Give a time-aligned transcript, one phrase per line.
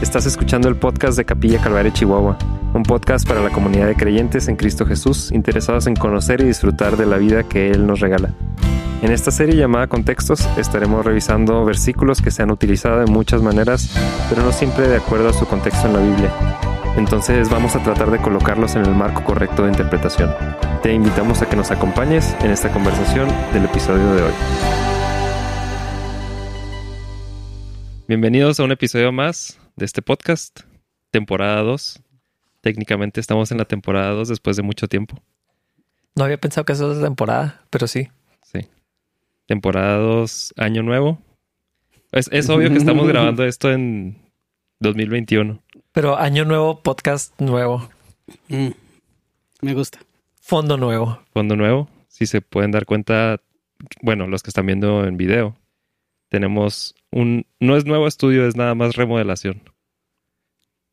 [0.00, 2.38] Estás escuchando el podcast de Capilla Calvario Chihuahua,
[2.72, 6.96] un podcast para la comunidad de creyentes en Cristo Jesús interesados en conocer y disfrutar
[6.96, 8.34] de la vida que Él nos regala.
[9.02, 13.94] En esta serie llamada Contextos estaremos revisando versículos que se han utilizado de muchas maneras,
[14.30, 16.32] pero no siempre de acuerdo a su contexto en la Biblia.
[16.96, 20.34] Entonces vamos a tratar de colocarlos en el marco correcto de interpretación.
[20.82, 24.32] Te invitamos a que nos acompañes en esta conversación del episodio de hoy.
[28.08, 30.60] Bienvenidos a un episodio más de este podcast,
[31.10, 32.00] temporada 2.
[32.60, 35.22] Técnicamente estamos en la temporada 2 después de mucho tiempo.
[36.14, 38.08] No había pensado que eso es temporada, pero sí.
[38.42, 38.60] Sí.
[39.46, 41.18] Temporada 2, año nuevo.
[42.12, 44.18] Es, es obvio que estamos grabando esto en
[44.80, 45.62] 2021.
[45.92, 47.88] Pero año nuevo, podcast nuevo,
[48.48, 48.68] Mm,
[49.62, 49.98] me gusta.
[50.40, 51.20] fondo nuevo.
[51.32, 51.88] Fondo nuevo.
[52.06, 53.40] Si se pueden dar cuenta,
[54.02, 55.56] bueno, los que están viendo en video,
[56.30, 57.44] tenemos un...
[57.58, 59.62] No es nuevo estudio, es nada más remodelación.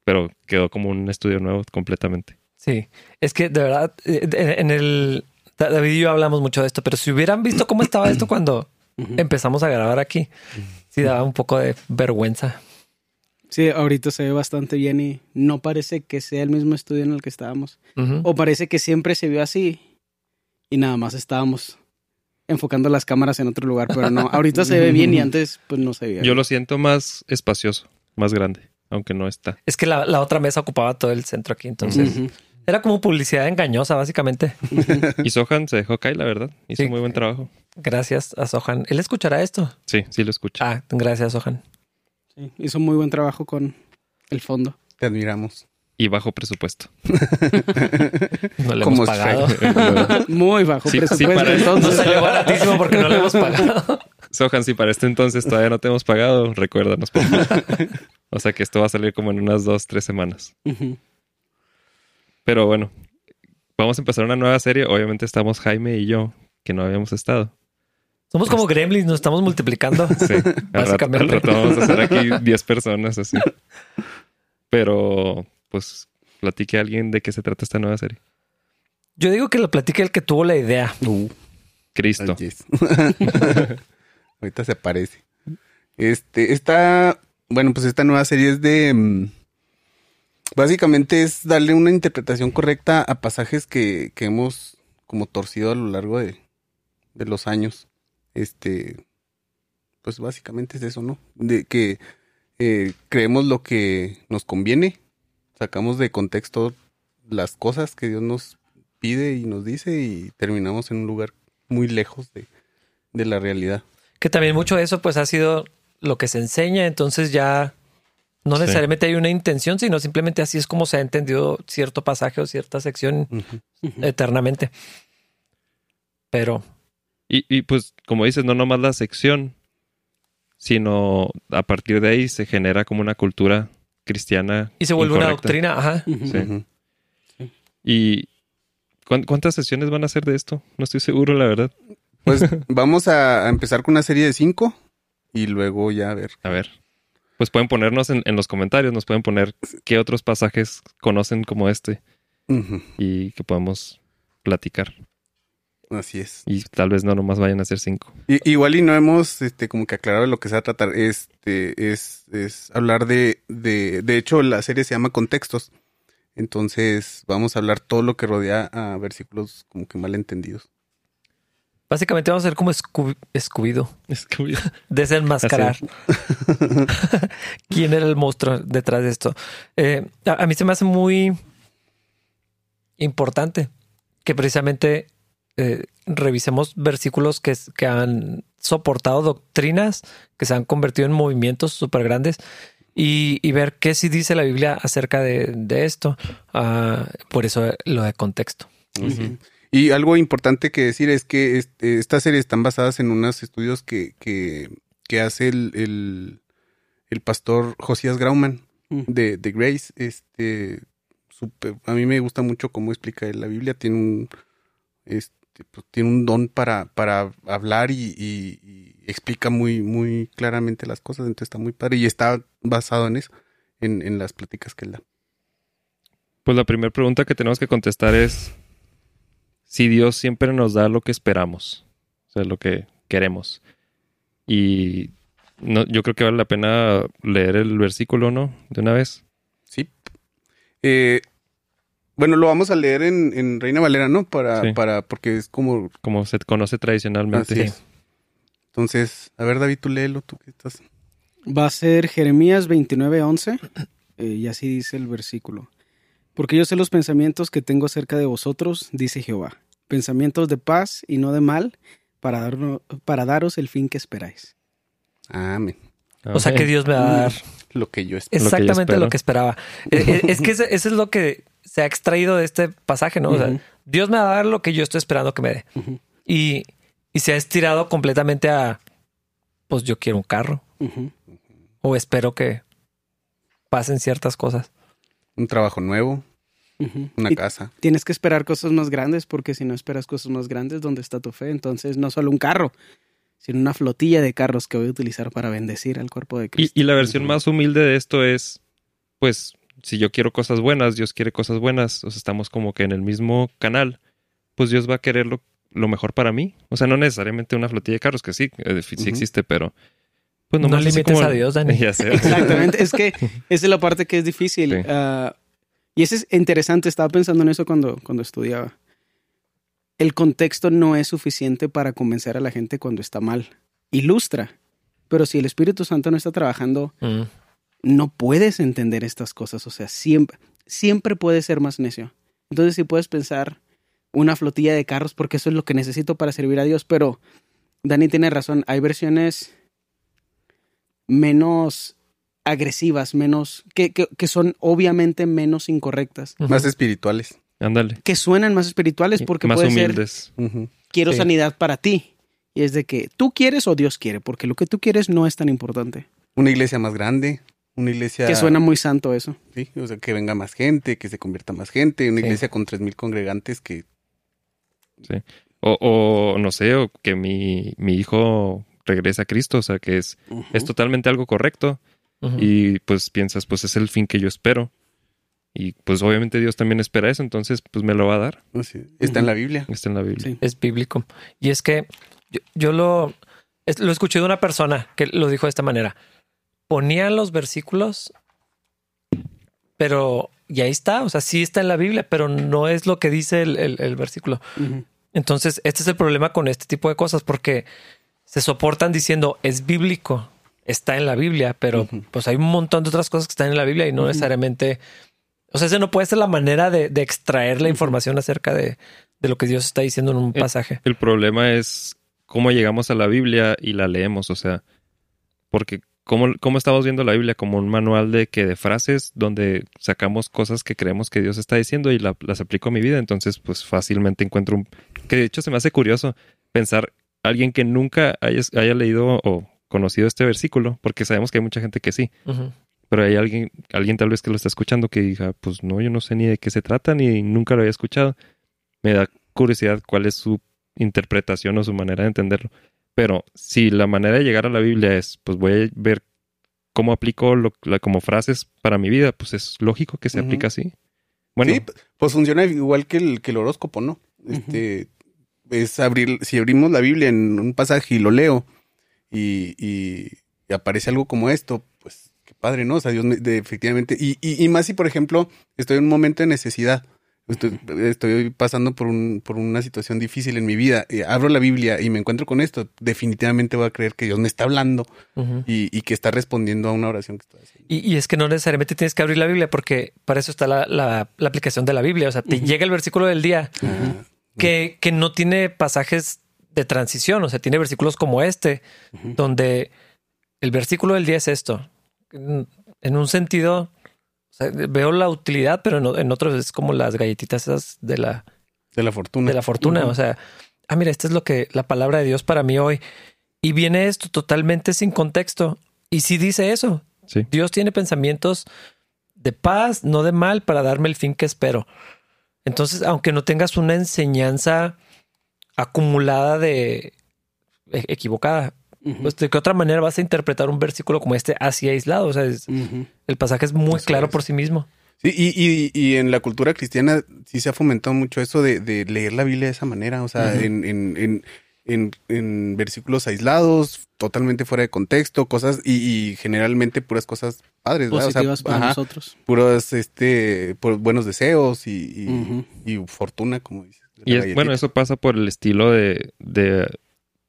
[0.03, 2.38] Pero quedó como un estudio nuevo completamente.
[2.58, 2.88] Sí.
[3.22, 5.23] Es que de verdad, eh, en el...
[5.58, 8.28] Da- David y yo hablamos mucho de esto, pero si hubieran visto cómo estaba esto
[8.28, 8.70] cuando
[9.17, 10.28] empezamos a grabar aquí,
[10.89, 12.61] sí daba un poco de vergüenza.
[13.50, 17.14] Sí, ahorita se ve bastante bien y no parece que sea el mismo estudio en
[17.14, 17.80] el que estábamos.
[18.23, 19.80] O parece que siempre se vio así
[20.70, 21.78] y nada más estábamos
[22.48, 24.22] enfocando las cámaras en otro lugar, pero no.
[24.31, 26.22] Ahorita se ve bien y antes pues no se veía.
[26.23, 29.58] Yo lo siento más espacioso, más grande, aunque no está.
[29.66, 32.14] Es que la, la otra mesa ocupaba todo el centro aquí, entonces
[32.66, 34.54] era como publicidad engañosa, básicamente.
[35.23, 36.50] Y Sohan se dejó caer, la verdad.
[36.67, 36.89] Hizo Sí.
[36.89, 37.50] muy buen trabajo.
[37.78, 38.86] Gracias a Sohan.
[38.89, 39.72] ¿Él escuchará esto?
[39.86, 40.64] Sí, sí lo escucho.
[40.66, 41.64] Ah, gracias, Sohan.
[42.36, 43.76] Sí, hizo muy buen trabajo con
[44.30, 44.78] el fondo.
[45.00, 45.67] Te admiramos.
[46.00, 46.88] Y bajo presupuesto.
[48.59, 49.48] No le Como hemos pagado.
[50.28, 51.36] Muy bajo Sí, sí, presupuesto.
[51.36, 51.95] para- No entonces.
[51.95, 54.00] salió baratísimo porque no le hemos pagado.
[54.31, 57.09] Sohan, si para este entonces todavía no te hemos pagado, recuérdanos.
[57.12, 57.48] por favor.
[58.30, 60.56] o sea que esto va a salir como en unas dos, tres semanas.
[62.44, 62.92] Pero bueno,
[63.77, 64.86] vamos a empezar una nueva serie.
[64.86, 66.33] Obviamente estamos Jaime y yo,
[66.64, 67.52] que no habíamos estado.
[68.32, 70.08] Somos como gremlins, nos estamos multiplicando.
[70.20, 71.36] Sí, al rato, al Básicamente.
[71.39, 73.38] rato vamos a hacer aquí 10 personas así.
[74.70, 76.08] Pero, pues,
[76.39, 78.20] platique a alguien de qué se trata esta nueva serie.
[79.16, 80.94] Yo digo que lo platique el que tuvo la idea.
[81.94, 82.36] Cristo.
[82.39, 82.66] Ay, yes.
[84.42, 85.23] Ahorita se parece.
[85.98, 87.20] Este, esta,
[87.50, 89.32] bueno, pues esta nueva serie es de, mm,
[90.56, 94.77] básicamente es darle una interpretación correcta a pasajes que, que hemos
[95.08, 96.36] como torcido a lo largo de,
[97.16, 97.88] de los años.
[98.36, 99.08] Este,
[100.04, 101.17] pues básicamente es eso, ¿no?
[101.36, 102.00] De que
[102.60, 105.00] eh, creemos lo que nos conviene,
[105.58, 106.73] sacamos de contexto
[107.30, 108.58] las cosas que Dios nos
[109.00, 111.34] pide y nos dice y terminamos en un lugar
[111.68, 112.48] muy lejos de,
[113.14, 113.84] de la realidad.
[114.20, 115.66] Que también mucho de eso pues ha sido
[116.00, 117.73] lo que se enseña, entonces ya
[118.44, 118.62] no Sí.
[118.62, 122.48] necesariamente hay una intención, sino simplemente así es como se ha entendido cierto pasaje o
[122.48, 123.28] cierta sección
[124.02, 124.72] eternamente.
[126.30, 126.64] Pero
[127.30, 129.54] Y, y, pues, como dices, no nomás la sección,
[130.57, 133.68] sino a partir de ahí se genera como una cultura
[134.07, 134.72] cristiana.
[134.80, 136.04] y se vuelve una doctrina, ajá.
[136.06, 136.66] Sí.
[137.84, 138.28] ¿Y
[139.06, 140.63] cuán- cuántas sesiones van a ser de esto?
[140.78, 141.72] No estoy seguro, la verdad.
[142.24, 144.75] Pues vamos a empezar con una serie de cinco
[145.34, 146.31] y luego ya a ver.
[146.44, 146.69] A ver.
[147.38, 149.54] Pues pueden ponernos en, en los comentarios, nos pueden poner
[149.84, 152.01] qué otros pasajes conocen como este
[152.48, 152.81] Ujú.
[152.98, 154.01] y que podamos
[154.42, 154.94] platicar.
[155.89, 156.44] Así es.
[156.45, 158.12] Y tal vez no nomás vayan a ser cinco.
[158.27, 160.89] Igual y no hemos este como que aclarado de lo que se va a tratar.
[160.95, 164.01] Este es, es hablar de, de.
[164.01, 165.71] De hecho, la serie se llama Contextos.
[166.36, 170.69] Entonces, vamos a hablar todo lo que rodea a versículos como que malentendidos.
[171.89, 173.88] Básicamente vamos a ser como Scooby- Scooby-Doo.
[174.09, 174.57] Es que-
[174.89, 175.77] desenmascarar
[177.69, 179.33] quién era el monstruo detrás de esto.
[179.77, 181.31] Eh, a, a mí se me hace muy
[182.97, 183.69] importante
[184.24, 185.07] que precisamente
[185.57, 190.04] eh, revisemos versículos que, que han soportado doctrinas,
[190.38, 192.38] que se han convertido en movimientos súper grandes
[192.95, 196.18] y, y ver qué sí dice la Biblia acerca de, de esto.
[196.54, 198.68] Ah, por eso lo de contexto.
[199.69, 203.83] Y algo importante que decir es que este, estas series están basadas en unos estudios
[203.83, 204.69] que, que,
[205.07, 206.39] que hace el, el,
[207.10, 209.06] el pastor Josías Grauman Ujú.
[209.07, 209.94] de, de Grace.
[209.95, 210.81] Este,
[211.86, 213.74] a mí me gusta mucho cómo explica la Biblia.
[213.75, 214.30] Tiene un,
[215.06, 220.86] este, pues, tiene un don para, para hablar y, y- y explica muy, muy claramente
[220.86, 221.27] las cosas.
[221.27, 223.31] Entonces está muy padre y está basado en eso,
[223.80, 225.01] en, en las pláticas que él da.
[226.44, 228.54] Pues la primera pregunta que tenemos que contestar es
[229.63, 231.86] si Dios siempre nos da lo que esperamos,
[232.30, 233.62] o sea, lo que queremos.
[234.45, 235.12] Y
[235.60, 238.53] no, yo creo que vale la pena leer el versículo, ¿no?
[238.69, 239.25] De una vez.
[239.65, 239.89] Sí.
[240.83, 241.21] Eh,
[242.17, 244.25] bueno, lo vamos a leer en, en Reina Valera, ¿no?
[244.25, 244.73] Para, Sí.
[244.73, 245.89] para, porque es como.
[246.01, 247.53] Como se conoce tradicionalmente.
[247.53, 247.83] Así es.
[248.67, 250.81] Entonces, a ver, David, tú léelo, tú que estás.
[251.47, 253.59] Va a ser Jeremías 29:11
[254.17, 255.69] eh, y así dice el versículo.
[256.33, 261.03] Porque yo sé los pensamientos que tengo acerca de vosotros, dice Jehová, pensamientos de paz
[261.07, 261.77] y no de mal,
[262.19, 262.51] para,
[263.05, 264.55] para daros el fin que esperáis.
[265.29, 265.77] Amén.
[266.25, 266.65] O sea que.
[266.65, 267.33] Dios me va a dar
[267.71, 268.43] Lo que yo espero.
[268.43, 269.57] lo que yo exactamente lo que esperaba.
[269.89, 273.19] Eh, eh, es que ese- eso es lo que se ha extraído de este pasaje,
[273.19, 273.31] ¿no?
[273.31, 273.59] O sea.
[273.85, 275.65] Dios me va a dar lo que yo estoy esperando que me dé.
[276.25, 276.63] Y,
[277.13, 278.79] y se ha estirado completamente a,
[279.67, 280.61] pues yo quiero un carro
[281.81, 282.61] o espero que
[283.69, 284.71] pasen ciertas cosas.
[285.35, 286.23] Un trabajo nuevo,
[287.15, 287.71] una Y casa.
[287.79, 291.19] tienes que esperar cosas más grandes porque si no esperas cosas más grandes, ¿dónde está
[291.19, 291.49] tu fe?
[291.49, 292.71] Entonces, no solo un carro,
[293.37, 296.49] sino una flotilla de carros que voy a utilizar para bendecir al cuerpo de Y,
[296.49, 296.79] Cristo.
[296.79, 298.59] y la versión más humilde de esto es,
[299.19, 299.53] pues,
[299.83, 302.91] si yo quiero cosas buenas, Dios quiere cosas buenas, o sea, estamos como que en
[302.91, 304.00] el mismo canal,
[304.56, 305.41] pues Dios va a querer lo,
[305.71, 306.56] lo mejor para mí.
[306.69, 309.74] O sea, no necesariamente una flotilla de carros, que sí, eh, sí existe, pero...
[310.50, 311.77] Pues No nomás limites como- a Dios, Dani.
[311.77, 312.13] Ya sé.
[312.13, 313.07] Exactamente, es que
[313.50, 314.71] esa es la parte que es difícil.
[314.74, 314.81] Sí.
[314.88, 315.35] Ah,
[315.95, 318.77] y eso es interesante, estaba pensando en eso cuando, cuando estudiaba.
[319.97, 323.50] El contexto no es suficiente para convencer a la gente cuando está mal.
[323.91, 324.51] Ilustra,
[325.07, 327.21] pero si el Espíritu Santo no está trabajando, Mm.
[327.83, 329.65] No puedes entender estas cosas.
[329.68, 332.13] O sea, siempre, siempre puedes ser más necio.
[332.50, 333.59] Entonces, si puedes pensar
[334.13, 337.19] una flotilla de carros, porque eso es lo que necesito para servir a Dios, pero
[337.83, 339.53] Dani tiene razón, hay versiones
[341.07, 341.95] menos
[342.45, 346.35] agresivas, menos, que, que, que son obviamente menos incorrectas.
[346.39, 347.39] Más espirituales.
[347.59, 347.97] Ándale.
[348.03, 349.95] que suenan más espirituales porque más puede ser,
[350.91, 351.18] quiero Sí.
[351.18, 352.13] sanidad para ti.
[352.53, 355.25] Y es de que tú quieres o Dios quiere, porque lo que tú quieres no
[355.25, 356.06] es tan importante.
[356.35, 357.41] Una iglesia más grande.
[357.77, 358.27] Una iglesia.
[358.27, 359.38] Que suena muy santo eso.
[359.56, 362.09] Sí, o sea, que venga más gente, que se convierta más gente.
[362.09, 362.25] Una Sí.
[362.25, 363.85] iglesia con tres mil congregantes que.
[365.62, 365.77] O,
[366.35, 370.18] o no sé, o que mi, mi hijo regrese a Cristo, o sea, que es,
[370.53, 371.79] es totalmente algo correcto.
[372.39, 374.71] Y pues piensas, pues es el fin que yo espero.
[375.53, 378.44] Y pues obviamente Dios también espera eso, entonces pues me lo va a dar.
[379.00, 379.65] Está en la Biblia.
[379.69, 380.24] Está en la Biblia.
[380.31, 380.38] Sí.
[380.41, 381.06] es bíblico.
[381.39, 381.85] Y es que
[382.31, 383.13] yo, yo lo,
[383.68, 385.95] es- lo escuché de una persona que lo dijo de esta manera.
[386.67, 388.11] Ponían los versículos,
[389.77, 392.99] pero y ahí está, o sea, sí está en la Biblia, pero no es lo
[392.99, 394.39] que dice el, el- el versículo.
[395.13, 397.65] Entonces, este es el problema con este tipo de cosas, porque
[398.25, 400.29] se soportan diciendo es bíblico,
[400.65, 403.57] está en la Biblia, pero pues hay un montón de otras cosas que están en
[403.57, 404.79] la Biblia y no necesariamente,
[405.51, 408.77] o sea, ese no puede ser la manera de, de extraer la información acerca de,
[409.19, 410.81] de lo que Dios está diciendo en un pasaje.
[410.85, 414.63] El problema es cómo llegamos a la Biblia y la leemos, o sea,
[415.49, 419.65] porque cómo, cómo estamos viendo la Biblia como un manual de que de frases donde
[419.80, 422.98] sacamos cosas que creemos que Dios está diciendo y la- las aplico a mi vida,
[422.98, 424.68] entonces pues fácilmente encuentro un
[425.07, 426.15] que de hecho se me hace curioso
[426.51, 426.94] pensar
[427.24, 431.59] alguien que nunca haya, haya leído o conocido este versículo, porque sabemos que hay mucha
[431.62, 432.10] gente que sí,
[432.89, 435.89] pero hay alguien, alguien tal vez que lo está escuchando que diga, pues no, yo
[435.89, 438.15] no sé ni de qué se trata, ni nunca lo había escuchado.
[438.81, 440.39] Me da curiosidad cuál es su
[440.77, 442.50] interpretación o su manera de entenderlo.
[442.97, 446.01] Pero si la manera de llegar a la Biblia es, pues voy a ver
[446.73, 450.25] cómo aplico lo, la- como frases para mi vida, pues es lógico que se Ujú.
[450.25, 450.74] aplica así.
[451.36, 451.62] Bueno, Sí,
[451.98, 454.00] pues funciona igual que el, que el horóscopo, ¿no?
[454.27, 454.88] Este,
[455.51, 458.48] es abrir, si abrimos la Biblia en un pasaje y lo leo
[459.12, 460.10] y, y-
[460.50, 462.77] y aparece algo como esto, pues qué padre, ¿no?
[462.77, 465.83] O sea, Dios me- de- efectivamente, y, y, y más si, por ejemplo, estoy en
[465.83, 466.83] un momento de necesidad,
[467.27, 471.39] estoy, estoy pasando por, un, por una situación difícil en mi vida, eh, abro la
[471.39, 474.86] Biblia y me encuentro con esto, definitivamente voy a creer que Dios me está hablando
[475.46, 477.65] y, y que está respondiendo a una oración que estoy haciendo.
[477.69, 480.48] Y, y es que no necesariamente tienes que abrir la Biblia porque para eso está
[480.48, 482.07] la, la- la aplicación de la Biblia.
[482.07, 483.51] O sea, te llega el versículo del día
[484.38, 486.19] que, que no tiene pasajes
[486.55, 487.24] de transición.
[487.24, 488.62] O sea, tiene versículos como este,
[489.03, 489.72] donde
[490.41, 491.69] el versículo del día es esto.
[492.12, 493.72] En, un sentido,
[494.38, 498.25] sea, veo la utilidad, pero en, en otros es como las galletitas esas de la,
[498.75, 499.27] de la fortuna.
[499.27, 499.86] de la fortuna.
[499.86, 500.17] O sea,
[500.67, 502.79] ah, mira, esta es lo que la palabra de Dios para mí hoy.
[503.41, 505.58] Y viene esto totalmente sin contexto.
[505.89, 506.82] Y sí dice eso.
[507.06, 507.25] sí.
[507.32, 508.46] Dios tiene pensamientos
[509.15, 511.67] de paz, no de mal, para darme el fin que espero.
[512.46, 514.77] Entonces, aunque no tengas una enseñanza
[515.56, 516.94] acumulada de
[517.72, 517.86] e-
[519.01, 522.08] pues de qué otra manera vas a interpretar un versículo como este así aislado.
[522.08, 522.48] O sea, es-
[523.08, 524.12] el pasaje es muy claro es.
[524.12, 524.67] por sí mismo.
[525.01, 528.60] Sí, y, y, y en la cultura cristiana sí se ha fomentado mucho eso de,
[528.60, 530.01] de leer la Biblia de esa manera.
[530.03, 531.24] O sea, en, en, en,
[531.65, 537.91] en, en versículos aislados, totalmente fuera de contexto, cosas y, y generalmente puras cosas padres,
[537.91, 538.08] ¿verdad?
[538.08, 539.17] O sea, Positivas para ajá, nosotros.
[539.25, 542.08] puros este, por buenos deseos y,
[542.65, 543.82] y, fortuna, como dices.
[544.06, 546.67] Y es- bueno, eso pasa por el estilo de, de,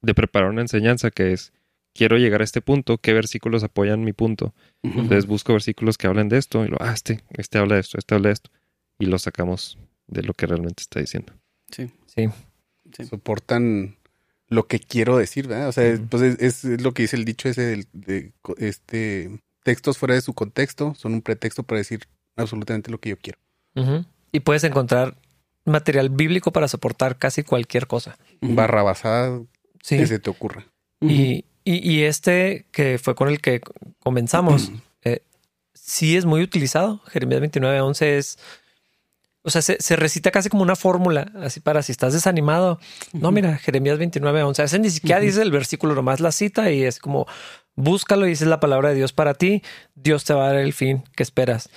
[0.03, 1.53] de preparar una enseñanza que es,
[1.95, 4.55] quiero llegar a este punto, ¿qué versículos apoyan mi punto?
[4.83, 7.99] Entonces busco versículos que hablen de esto y lo, ah, este, este habla de esto,
[7.99, 8.51] este habla de esto.
[8.99, 11.33] Y lo sacamos de lo que realmente está diciendo.
[11.71, 11.91] Sí.
[12.07, 12.29] Sí.
[12.93, 13.05] Sí.
[13.05, 13.97] soportan
[14.49, 15.69] lo que quiero decir, ¿verdad?
[15.69, 20.15] O sea, pues es, es lo que dice el dicho ese de este textos fuera
[20.15, 23.39] de su contexto son un pretexto para decir absolutamente lo que yo quiero.
[24.33, 25.17] Y puedes encontrar
[25.67, 28.17] material bíblico para soportar casi cualquier cosa.
[28.41, 29.43] Barrabasada
[29.83, 29.97] Sí.
[29.97, 30.67] que se te ocurra.
[31.01, 33.61] Y, y, y este que fue con el que
[34.01, 34.73] comenzamos,
[35.05, 35.23] eh,
[35.75, 37.01] sí es muy utilizado.
[37.07, 38.39] Jeremías 29, 11 es.
[39.43, 42.81] O sea, se, se recita casi como una fórmula, así para si estás desanimado.
[43.13, 44.63] No, mira, Jeremías 29, 11.
[44.65, 47.27] Ese ni siquiera dice el versículo, nomás la cita y es como
[47.79, 49.63] búscalo y dices la palabra de Dios para ti.
[49.95, 51.71] Dios te va a dar el fin que esperas.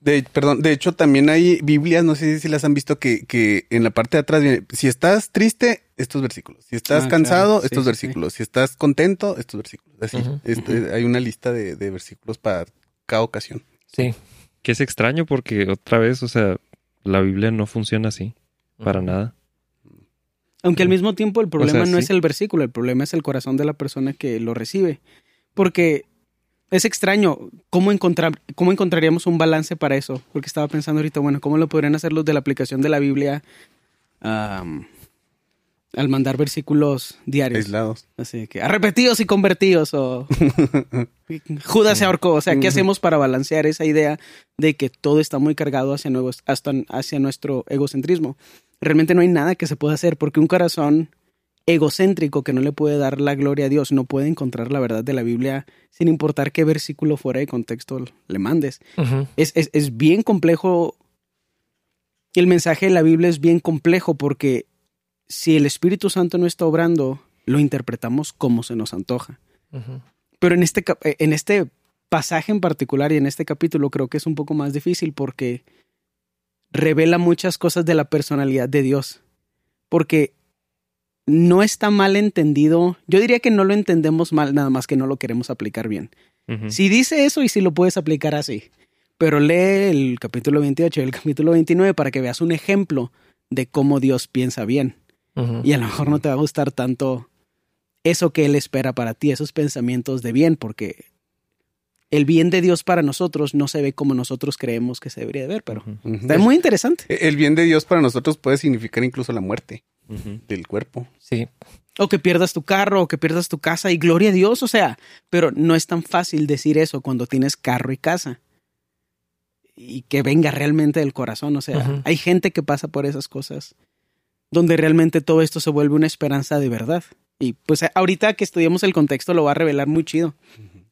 [0.00, 3.66] De, perdón, de hecho también hay Biblias, no sé si las han visto, que, que
[3.70, 6.64] en la parte de atrás viene, si estás triste, estos versículos.
[6.64, 7.60] Si estás Ah, cansado, claro.
[7.60, 8.32] Sí, estos sí, versículos.
[8.34, 9.96] Si estás contento, estos versículos.
[10.00, 12.66] Así, este, hay una lista de, de versículos para
[13.06, 13.62] cada ocasión.
[13.92, 14.14] Sí.
[14.62, 16.56] Que es extraño porque otra vez, o sea,
[17.04, 18.34] la Biblia no funciona así,
[18.82, 19.34] para nada.
[20.62, 22.04] Aunque al mismo tiempo el problema sea, no sí.
[22.04, 25.00] es el versículo, el problema es el corazón de la persona que lo recibe.
[25.54, 26.04] Porque
[26.70, 27.38] es extraño
[27.70, 30.22] cómo, encontrar, cómo encontraríamos un balance para eso.
[30.32, 32.98] Porque estaba pensando ahorita, bueno, ¿cómo lo podrían hacer los de la aplicación de la
[32.98, 33.42] Biblia
[34.20, 37.64] al mandar versículos diarios?
[37.64, 38.06] Aislados.
[38.16, 40.26] Así que arrepentidos y convertidos o
[41.64, 42.34] Judas se ahorcó.
[42.34, 44.18] O sea, ¿qué hacemos para balancear esa idea
[44.58, 48.36] de que todo está muy cargado hacia, nuevos, hasta hacia nuestro egocentrismo?
[48.80, 51.08] Realmente no hay nada que se pueda hacer porque un corazón
[51.68, 55.04] egocéntrico que no le puede dar la gloria a Dios no puede encontrar la verdad
[55.04, 58.80] de la Biblia sin importar qué versículo fuera de contexto le mandes.
[59.36, 60.96] Es, es, es bien complejo.
[62.34, 64.64] El mensaje de la Biblia es bien complejo porque
[65.28, 69.38] si el Espíritu Santo no está obrando, lo interpretamos como se nos antoja.
[70.38, 71.68] Pero en este, en este
[72.08, 75.64] pasaje en particular y en este capítulo creo que es un poco más difícil porque
[76.70, 79.20] revela muchas cosas de la personalidad de Dios.
[79.90, 80.32] Porque
[81.28, 82.96] no está mal entendido.
[83.06, 86.10] Yo diría que no lo entendemos mal, nada más que no lo queremos aplicar bien.
[86.68, 88.70] Si dice eso y si lo puedes aplicar así.
[89.18, 93.12] Pero lee el capítulo 28 y el capítulo 29 para que veas un ejemplo
[93.50, 94.96] de cómo Dios piensa bien.
[95.62, 97.28] Y a lo mejor no te va a gustar tanto
[98.02, 101.04] eso que Él espera para ti, esos pensamientos de bien, porque
[102.10, 105.42] el bien de Dios para nosotros no se ve como nosotros creemos que se debería
[105.42, 107.04] de ver, pero está muy interesante.
[107.08, 111.06] El bien de Dios para nosotros puede significar incluso la muerte Del cuerpo.
[111.18, 111.48] Sí.
[111.98, 114.68] O que pierdas tu carro, o que pierdas tu casa, y gloria a Dios, o
[114.68, 114.98] sea,
[115.28, 118.40] pero no es tan fácil decir eso cuando tienes carro y casa.
[119.76, 123.76] Y que venga realmente del corazón, o sea, hay gente que pasa por esas cosas
[124.50, 127.04] donde realmente todo esto se vuelve una esperanza de verdad.
[127.38, 130.34] Y pues ahorita que estudiamos el contexto lo va a revelar muy chido.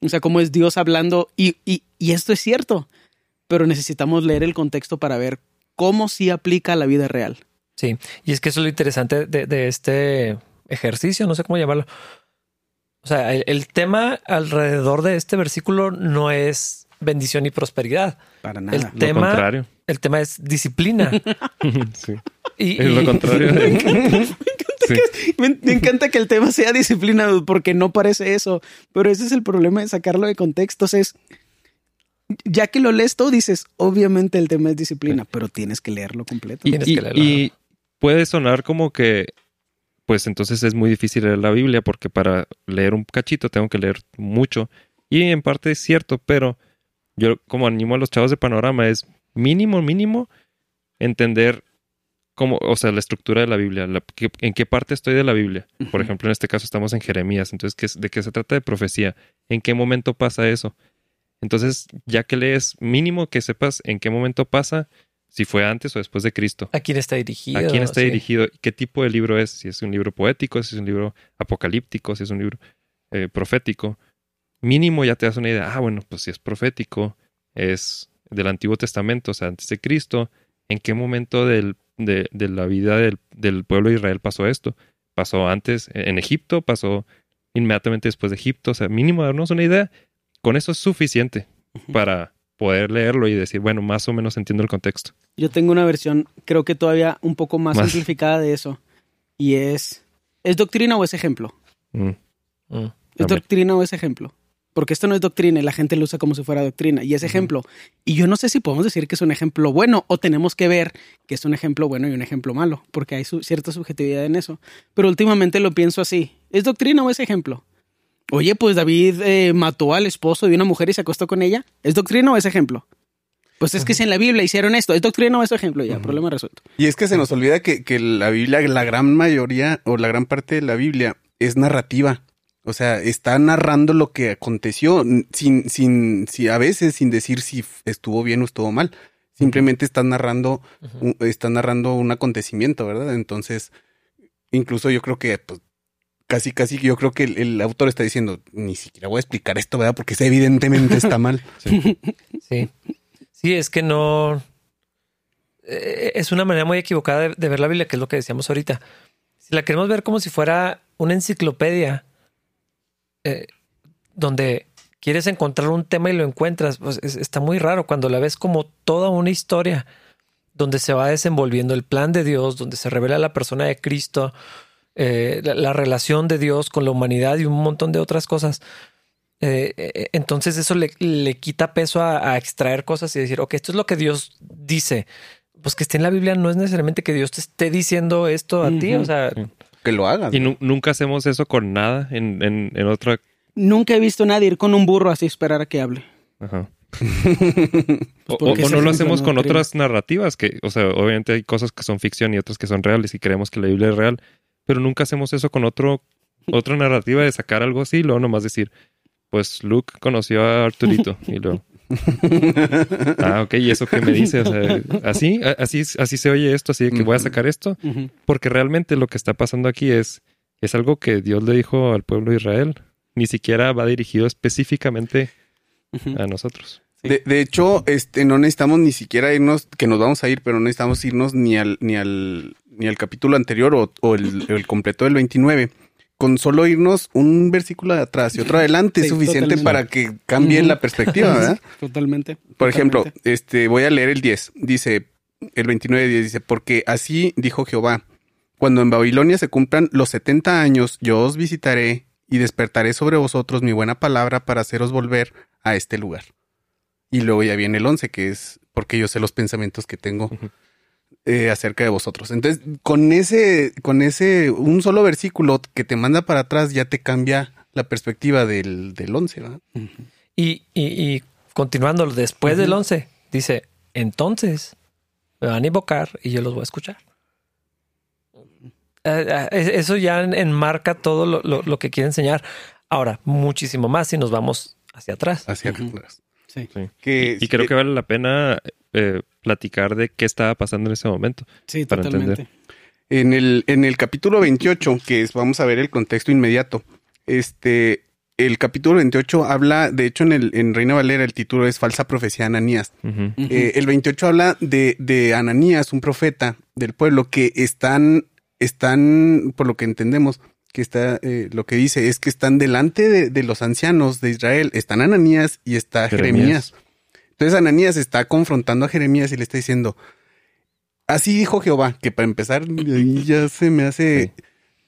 [0.00, 2.88] O sea, cómo es Dios hablando, y, y, y esto es cierto,
[3.49, 5.40] pero necesitamos leer el contexto para ver
[5.75, 7.38] cómo sí aplica a la vida real.
[7.76, 11.59] Sí, y es que eso es lo interesante de, de este ejercicio, no sé cómo
[11.59, 11.87] llamarlo.
[13.02, 18.18] O sea, el, el tema alrededor de este versículo no es bendición y prosperidad.
[18.42, 18.90] Para El nada.
[18.92, 19.66] Lo tema, contrario.
[19.87, 21.11] el tema es disciplina.
[22.04, 22.14] sí.
[22.59, 23.52] Y, Es lo y- contrario.
[24.87, 24.95] Sí.
[25.38, 29.33] Me, me encanta que el tema sea disciplina porque no parece eso, pero ese es
[29.33, 30.95] el problema de sacarlo de contextos.
[30.95, 31.14] Es
[32.45, 36.25] ya que lo lees todo, dices, obviamente el tema es disciplina, pero tienes que leerlo
[36.25, 36.68] completo.
[36.68, 37.21] Y, Tienes y- que leerlo.
[37.23, 37.52] y
[37.98, 39.26] puede sonar como que,
[40.04, 43.78] pues entonces es muy difícil leer la Biblia porque para leer un cachito tengo que
[43.78, 44.70] leer mucho.
[45.10, 46.58] Y en parte es cierto, pero
[47.16, 50.28] yo como animo a los chavos de panorama es mínimo, mínimo
[50.98, 51.64] entender
[52.34, 55.24] cómo, o sea, la estructura de la Biblia, la- que- en qué parte estoy de
[55.24, 55.66] la Biblia.
[55.90, 58.54] Por ejemplo, en este caso estamos en Jeremías, entonces, ¿qué es- ¿de qué se trata
[58.54, 59.16] de profecía?
[59.48, 60.76] ¿En qué momento pasa eso?
[61.40, 64.88] Entonces, ya que lees, mínimo que sepas en qué momento pasa,
[65.28, 66.71] si fue antes o después de Cristo.
[66.73, 67.59] ¿A quién está dirigido?
[67.59, 68.06] ¿A quién está Sí.
[68.06, 68.47] dirigido?
[68.61, 69.50] ¿Qué tipo de libro es?
[69.50, 72.59] Si es un libro poético, si es un libro apocalíptico, si es un libro
[73.12, 73.99] eh, profético.
[74.62, 75.73] Mínimo ya te das una idea.
[75.75, 77.16] Ah, bueno, pues si es profético,
[77.54, 80.30] es del Antiguo Testamento, o sea, antes de Cristo.
[80.68, 84.76] ¿En qué momento del- de, de la vida del, del pueblo de Israel pasó esto?
[85.14, 86.62] ¿Pasó antes en Egipto?
[86.62, 87.06] ¿Pasó
[87.54, 88.73] inmediatamente después de Egipto?
[88.73, 89.90] O sea, mínimo darnos una idea.
[90.42, 91.47] Con eso es suficiente
[91.92, 95.12] para poder leerlo y decir, bueno, más o menos entiendo el contexto.
[95.36, 97.86] Yo tengo una versión, creo que todavía un poco más, Más.
[97.90, 98.80] simplificada de eso,
[99.38, 100.02] y es
[100.42, 101.54] ¿Es doctrina o es ejemplo?
[101.92, 102.10] Mm.
[102.68, 102.86] Mm.
[103.16, 104.32] ¿Es doctrina o es ejemplo?
[104.75, 107.14] Porque esto no es doctrina y la gente lo usa como si fuera doctrina y
[107.14, 107.62] es ejemplo.
[108.04, 110.68] Y yo no sé si podemos decir que es un ejemplo bueno o tenemos que
[110.68, 110.92] ver
[111.26, 114.36] que es un ejemplo bueno y un ejemplo malo, porque hay su- cierta subjetividad en
[114.36, 114.60] eso.
[114.92, 116.32] Pero últimamente lo pienso así.
[116.50, 117.64] ¿Es doctrina o es ejemplo?
[118.33, 121.64] Oye, pues David eh, mató al esposo de una mujer y se acostó con ella.
[121.83, 122.87] ¿Es doctrina o es ejemplo?
[123.59, 125.83] Pues es que si en la Biblia hicieron esto, ¿es doctrina o es ejemplo?
[125.85, 126.62] Ya, problema resuelto.
[126.76, 130.09] Y es que se nos olvida que, que la Biblia, la gran mayoría o la
[130.09, 132.23] gran parte de la Biblia es narrativa.
[132.64, 137.64] O sea, está narrando lo que aconteció sin, sin, si a veces sin decir si
[137.87, 138.90] estuvo bien o estuvo mal.
[139.35, 140.61] Simplemente está narrando,
[141.00, 143.14] un- está narrando un acontecimiento, ¿verdad?
[143.14, 143.71] Entonces,
[144.50, 145.61] incluso yo creo que, pues,
[146.26, 149.59] casi, casi, yo creo que el, el autor está diciendo, ni siquiera voy a explicar
[149.59, 149.95] esto, ¿verdad?
[149.95, 151.42] Porque evidentemente está mal.
[152.49, 152.71] Sí.
[153.33, 154.42] Sí, es que no.
[155.64, 158.16] eh, Es una manera muy equivocada de, de ver la Biblia, que es lo que
[158.16, 158.80] decíamos ahorita.
[159.38, 162.04] Si la queremos ver como si fuera una enciclopedia,
[163.25, 163.47] eh,
[164.14, 164.66] donde
[165.00, 168.37] quieres encontrar un tema y lo encuentras, pues es- está muy raro cuando la ves
[168.37, 169.87] como toda una historia
[170.54, 174.33] donde se va desenvolviendo el plan de Dios, donde se revela la persona de Cristo,
[174.96, 178.60] eh, la, la relación de Dios con la humanidad y un montón de otras cosas.
[179.40, 183.54] Eh, eh, entonces eso le, le quita peso a, a extraer cosas y decir, ok,
[183.54, 185.06] esto es lo que Dios dice.
[185.62, 188.62] Pues que esté en la Biblia no es necesariamente que Dios te esté diciendo esto
[188.64, 188.94] a ti.
[188.94, 189.30] O sea.
[189.84, 190.34] Que lo hagan.
[190.34, 193.18] Y nu- nunca hacemos eso con nada en, en, en otra.
[193.54, 196.04] Nunca he visto a nadie ir con un burro así esperar a que hable.
[196.40, 196.68] Ajá.
[198.26, 201.70] Pues O, no lo hacemos no con otras narrativas que, o sea, obviamente hay cosas
[201.72, 204.20] que son ficción y otras que son reales y creemos que la Biblia es real,
[204.66, 206.02] pero nunca hacemos eso con otro,
[206.52, 208.70] otra narrativa de sacar algo así y luego nomás decir,
[209.30, 211.64] pues Luke conoció a Arturito y luego.
[213.18, 214.40] ah, ok, ¿y eso qué me dice?
[214.40, 217.78] O sea, así, así, así se oye esto, así de que voy a sacar esto,
[218.25, 220.20] porque realmente lo que está pasando aquí es,
[220.61, 222.82] es algo que Dios le dijo al pueblo de Israel.
[223.14, 225.30] Ni siquiera va dirigido específicamente
[226.18, 226.82] a nosotros.
[227.02, 230.58] De, de hecho, este, no necesitamos ni siquiera irnos, que nos vamos a ir, pero
[230.58, 234.67] no necesitamos irnos ni al, ni al, ni al capítulo anterior o, o el, el
[234.67, 235.71] completo del 29.
[236.19, 239.65] Con solo irnos un versículo de atrás y otro adelante es suficiente totalmente.
[239.65, 241.60] para que cambie la perspectiva, ¿verdad?
[241.80, 242.39] Totalmente.
[242.56, 244.52] Por ejemplo, este, voy a leer el 10.
[244.54, 245.08] Dice,
[245.54, 248.04] el 29 10 dice, porque así dijo Jehová,
[248.58, 253.62] cuando en Babilonia se cumplan los 70 años, yo os visitaré y despertaré sobre vosotros
[253.62, 256.25] mi buena palabra para haceros volver a este lugar.
[257.10, 260.30] Y luego ya viene el 11, que es porque yo sé los pensamientos que tengo.
[261.26, 262.30] Eh, acerca de vosotros.
[262.30, 267.00] Entonces, con ese, con ese, un solo versículo que te manda para atrás, ya te
[267.00, 269.60] cambia la perspectiva del, del 11, ¿verdad?
[270.34, 270.84] y, y,
[271.15, 272.78] y continuando después del Ujú.
[272.78, 274.76] 11, dice, entonces
[275.41, 276.97] me van a invocar y yo los voy a escuchar.
[279.04, 282.43] Eh, eh, Eso ya en- enmarca todo lo, lo- lo que quiere enseñar.
[282.89, 285.49] Ahora, muchísimo más si nos vamos hacia atrás.
[285.49, 286.23] Hacia atrás.
[286.47, 286.89] Sí, Sí.
[287.00, 288.58] Que, Y creo que vale la pena
[288.97, 291.45] eh, platicar de qué estaba pasando en ese momento.
[291.67, 292.49] sí, Para totalmente.
[293.09, 296.82] En el, en el capítulo 28, que es, vamos a ver el contexto inmediato,
[297.26, 298.04] este,
[298.37, 302.09] el capítulo 28 habla, de hecho en, el, en Reina Valera el título es Falsa
[302.09, 302.93] Profecía de Ananías.
[303.04, 308.26] Eh, el 28 habla de, de Ananías, un profeta del pueblo, que están,
[308.59, 310.41] están, por lo que entendemos,
[310.73, 314.30] que está, eh, lo que dice es que están delante de, de los ancianos de
[314.30, 316.73] Israel, están Ananías y está Jeremías.
[316.73, 316.85] Jeremías.
[317.38, 319.96] Entonces Ananías está confrontando a Jeremías y le está diciendo,
[321.06, 322.64] así dijo Jehová, que para empezar
[323.25, 324.32] ya se me hace...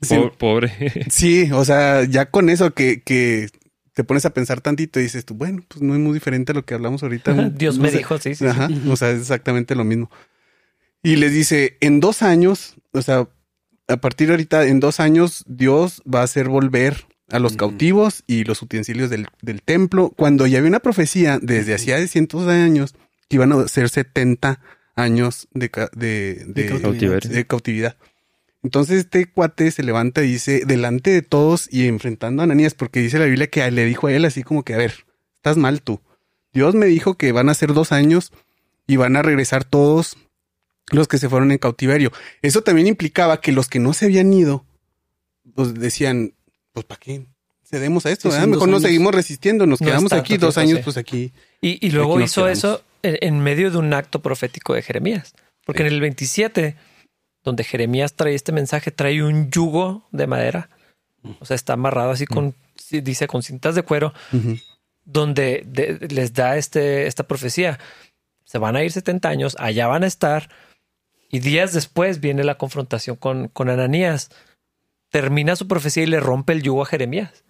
[0.00, 0.72] se- Pobre.
[1.10, 3.48] Sí, o sea, ya con eso que, que
[3.92, 6.54] te pones a pensar tantito y dices tú, bueno, pues no es muy diferente a
[6.54, 7.32] lo que hablamos ahorita.
[7.54, 7.98] Dios No me sé.
[7.98, 8.44] dijo, sí, sí.
[8.88, 10.10] o sea, es exactamente lo mismo.
[11.02, 13.28] Y les dice, en dos años, o sea,
[13.88, 18.24] a partir de ahorita, en dos años, Dios va a hacer volver a los cautivos
[18.26, 22.54] y los utensilios del, del templo, cuando ya había una profecía desde hacía cientos de
[22.54, 22.94] años
[23.28, 24.60] que iban a ser 70
[24.94, 27.96] años de, de, de cautividad.
[28.62, 33.00] Entonces este cuate se levanta y dice, delante de todos y enfrentando a Ananías, porque
[33.00, 35.82] dice la Biblia que le dijo a él así como que, a ver, estás mal
[35.82, 36.00] tú.
[36.52, 38.32] Dios me dijo que van a ser dos años
[38.86, 40.16] y van a regresar todos
[40.90, 42.10] los que se fueron en cautiverio.
[42.42, 44.64] Eso también implicaba que los que no se habían ido,
[45.54, 46.32] pues decían,
[46.78, 47.26] pues ¿para qué?
[47.64, 48.82] Cedemos a esto, Sí, Mejor nos años.
[48.82, 50.84] seguimos resistiendo, nos No quedamos aquí dos tiempo, años, sí.
[50.84, 51.32] pues aquí.
[51.60, 52.58] Y, y luego Aquí hizo quedamos.
[52.58, 55.34] eso en, en medio de un acto profético de Jeremías.
[55.66, 56.76] Porque en el 27,
[57.44, 60.70] donde Jeremías trae este mensaje, trae un yugo de madera.
[61.40, 62.54] O sea, está amarrado así con,
[62.90, 64.14] dice, con cintas de cuero,
[65.04, 67.78] donde de- les da este, esta profecía.
[68.44, 70.48] Se van a ir 70 años, allá van a estar.
[71.30, 74.30] Y días después viene la confrontación con, con Ananías.
[75.10, 77.44] Termina su profecía y le rompe el yugo a Jeremías.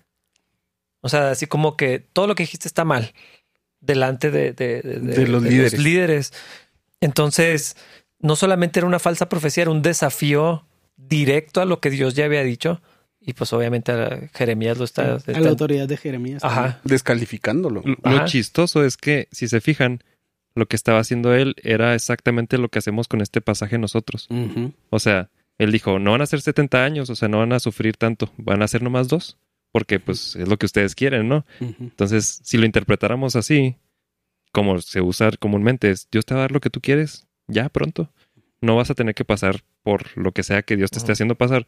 [1.01, 3.13] O sea, así como que todo lo que dijiste está mal
[3.81, 5.79] delante de, de- de- de- De los de líderes.
[5.79, 6.33] líderes.
[7.01, 7.77] Entonces,
[8.19, 10.67] no solamente era una falsa profecía, era un desafío
[10.97, 12.81] directo a lo que Dios ya había dicho.
[13.21, 15.15] Y pues obviamente a Jeremías lo está...
[15.17, 16.43] A la autoridad de Jeremías.
[16.43, 16.81] Ajá.
[16.85, 17.83] Descalificándolo.
[17.85, 18.25] Lo Ajá.
[18.25, 20.03] chistoso es que, si se fijan,
[20.55, 24.29] lo que estaba haciendo él era exactamente lo que hacemos con este pasaje nosotros.
[24.91, 27.61] O sea, él dijo, no van a ser 70 años, o sea, no van a
[27.61, 29.37] sufrir tanto, van a ser nomás dos,
[29.73, 31.45] porque pues es lo que ustedes quieren, ¿no?
[31.61, 33.77] Entonces, si lo interpretáramos así,
[34.53, 37.69] como se usa comúnmente, es Dios te va a dar lo que tú quieres, ya
[37.69, 38.11] pronto.
[38.61, 41.35] No vas a tener que pasar por lo que sea que Dios te esté haciendo
[41.37, 41.67] pasar.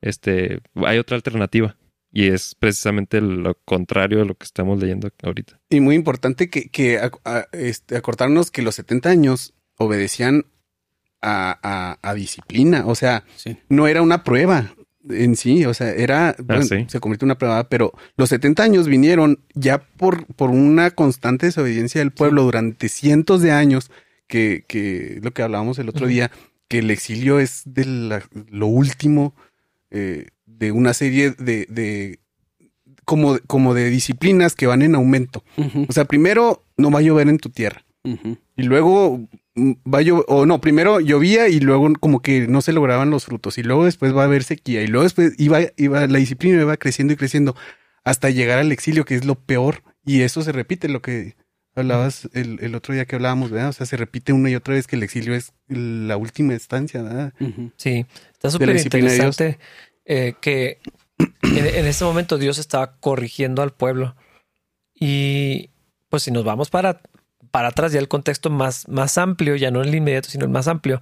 [0.00, 1.76] Este, hay otra alternativa.
[2.16, 5.60] Y es precisamente lo contrario de lo que estamos leyendo ahorita.
[5.68, 10.46] Y muy importante que, que ac- a- este, acordarnos que los 70 años obedecían
[11.24, 12.84] a, a- a disciplina.
[12.86, 13.56] O sea, Sí.
[13.68, 14.74] no era una prueba
[15.08, 15.64] en sí.
[15.64, 16.36] O sea, era.
[16.44, 16.84] bueno, sí.
[16.88, 21.46] Se convirtió en una prueba, pero los 70 años vinieron ya por, por una constante
[21.46, 23.90] desobediencia del pueblo durante cientos de años.
[24.26, 26.30] Que, que lo que hablábamos el otro día,
[26.68, 29.34] que el exilio es de la- lo último
[29.90, 32.18] eh, de una serie de, de
[33.04, 35.44] como, como de disciplinas que van en aumento.
[35.88, 37.84] O sea, primero no va a llover en tu tierra.
[38.02, 38.38] Ujú.
[38.56, 39.20] Y luego
[39.54, 43.10] mm, va a llover, o no, primero llovía y luego como que no se lograban
[43.10, 43.58] los frutos.
[43.58, 44.82] Y luego después va a haber sequía.
[44.82, 47.56] Y luego después iba, iba, la disciplina iba creciendo y creciendo
[48.04, 49.82] hasta llegar al exilio, que es lo peor.
[50.04, 51.36] Y eso se repite, lo que
[51.74, 53.70] hablabas el, el otro día que hablábamos, ¿verdad?
[53.70, 57.02] O sea, se repite una y otra vez que el exilio es la última instancia,
[57.02, 57.32] ¿verdad?
[57.76, 59.58] Sí, está súper interesante
[60.04, 60.78] eh, que
[61.42, 64.14] en, en ese momento Dios estaba corrigiendo al pueblo.
[64.94, 65.70] Y
[66.08, 67.00] pues si nos vamos para,
[67.54, 70.66] para atrás, ya el contexto más, más amplio, ya no el inmediato, sino el más
[70.66, 71.00] amplio,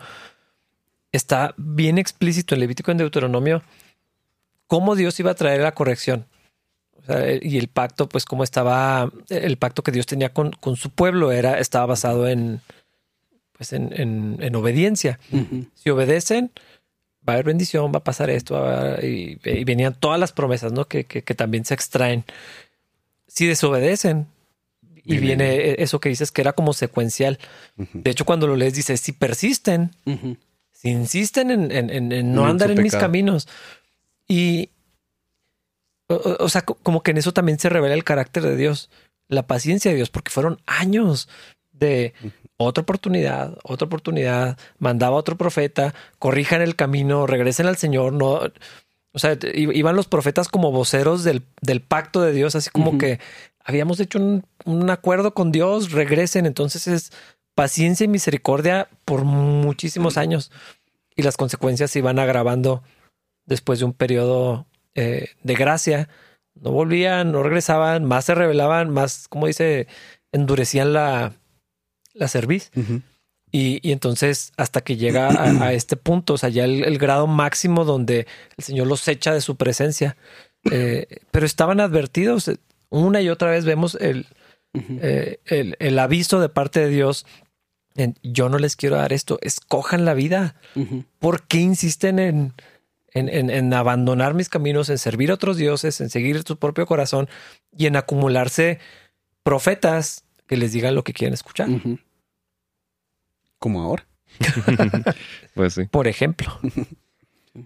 [1.11, 3.63] está bien explícito en Levítico y en Deuteronomio
[4.67, 6.27] cómo Dios iba a traer la corrección.
[6.95, 10.77] O sea, y el pacto, pues cómo estaba, el pacto que Dios tenía con, con
[10.77, 12.61] su pueblo era, estaba basado en,
[13.53, 15.19] pues en, en- en obediencia
[15.75, 16.51] si obedecen,
[17.27, 20.71] va a haber bendición, va a pasar esto, a y, y venían todas las promesas,
[20.73, 20.85] ¿no?
[20.87, 22.25] Que, que- que también se extraen.
[23.27, 24.27] Si desobedecen,
[25.05, 27.39] y Viene- viene e- eso que dices que era como secuencial.
[27.77, 28.01] Ujú.
[28.03, 30.37] De hecho, cuando lo lees, dice, si persisten, Ujú.
[30.73, 33.49] si insisten en, en- en- en no En andar en mis caminos.
[34.29, 34.71] Y,
[36.09, 38.91] o, o- sea, co- como que en eso también se revela el carácter de Dios,
[39.29, 41.29] la paciencia de Dios, porque fueron años
[41.73, 42.13] de
[42.57, 48.41] otra oportunidad, otra oportunidad, mandaba a otro profeta, corrijan el camino, regresen al Señor, no,
[49.15, 52.99] o sea, iban los profetas como voceros del, del pacto de Dios, así como Ujú.
[52.99, 53.21] que
[53.65, 57.13] habíamos hecho un, un acuerdo con Dios, regresen, entonces es
[57.55, 60.51] paciencia y misericordia por muchísimos años
[61.15, 62.83] y las consecuencias se iban agravando
[63.45, 66.09] después de un periodo eh, de gracia.
[66.55, 69.87] No volvían, no regresaban, más se rebelaban, más, como dice,
[70.33, 71.33] endurecían la,
[72.15, 72.71] la cerviz.
[73.51, 76.99] Y, y entonces hasta que llega a, a este punto, o sea, ya el, el
[76.99, 80.17] grado máximo donde el Señor los echa de su presencia.
[80.71, 82.51] Eh, pero estaban advertidos.
[82.93, 84.27] Una y otra vez vemos el,
[84.75, 87.27] eh, el, el aviso de parte de Dios.
[87.95, 90.57] En, yo no les quiero dar esto, escojan la vida.
[91.19, 92.55] ¿Por qué insisten en,
[93.13, 96.87] en, en- en abandonar mis caminos, en servir a otros dioses, en seguir su propio
[96.87, 97.29] corazón
[97.77, 98.79] y en acumularse
[99.43, 101.69] profetas que les digan lo que quieren escuchar?
[103.59, 104.07] Como ahora.
[105.55, 105.85] Pues sí.
[105.91, 106.59] Por ejemplo.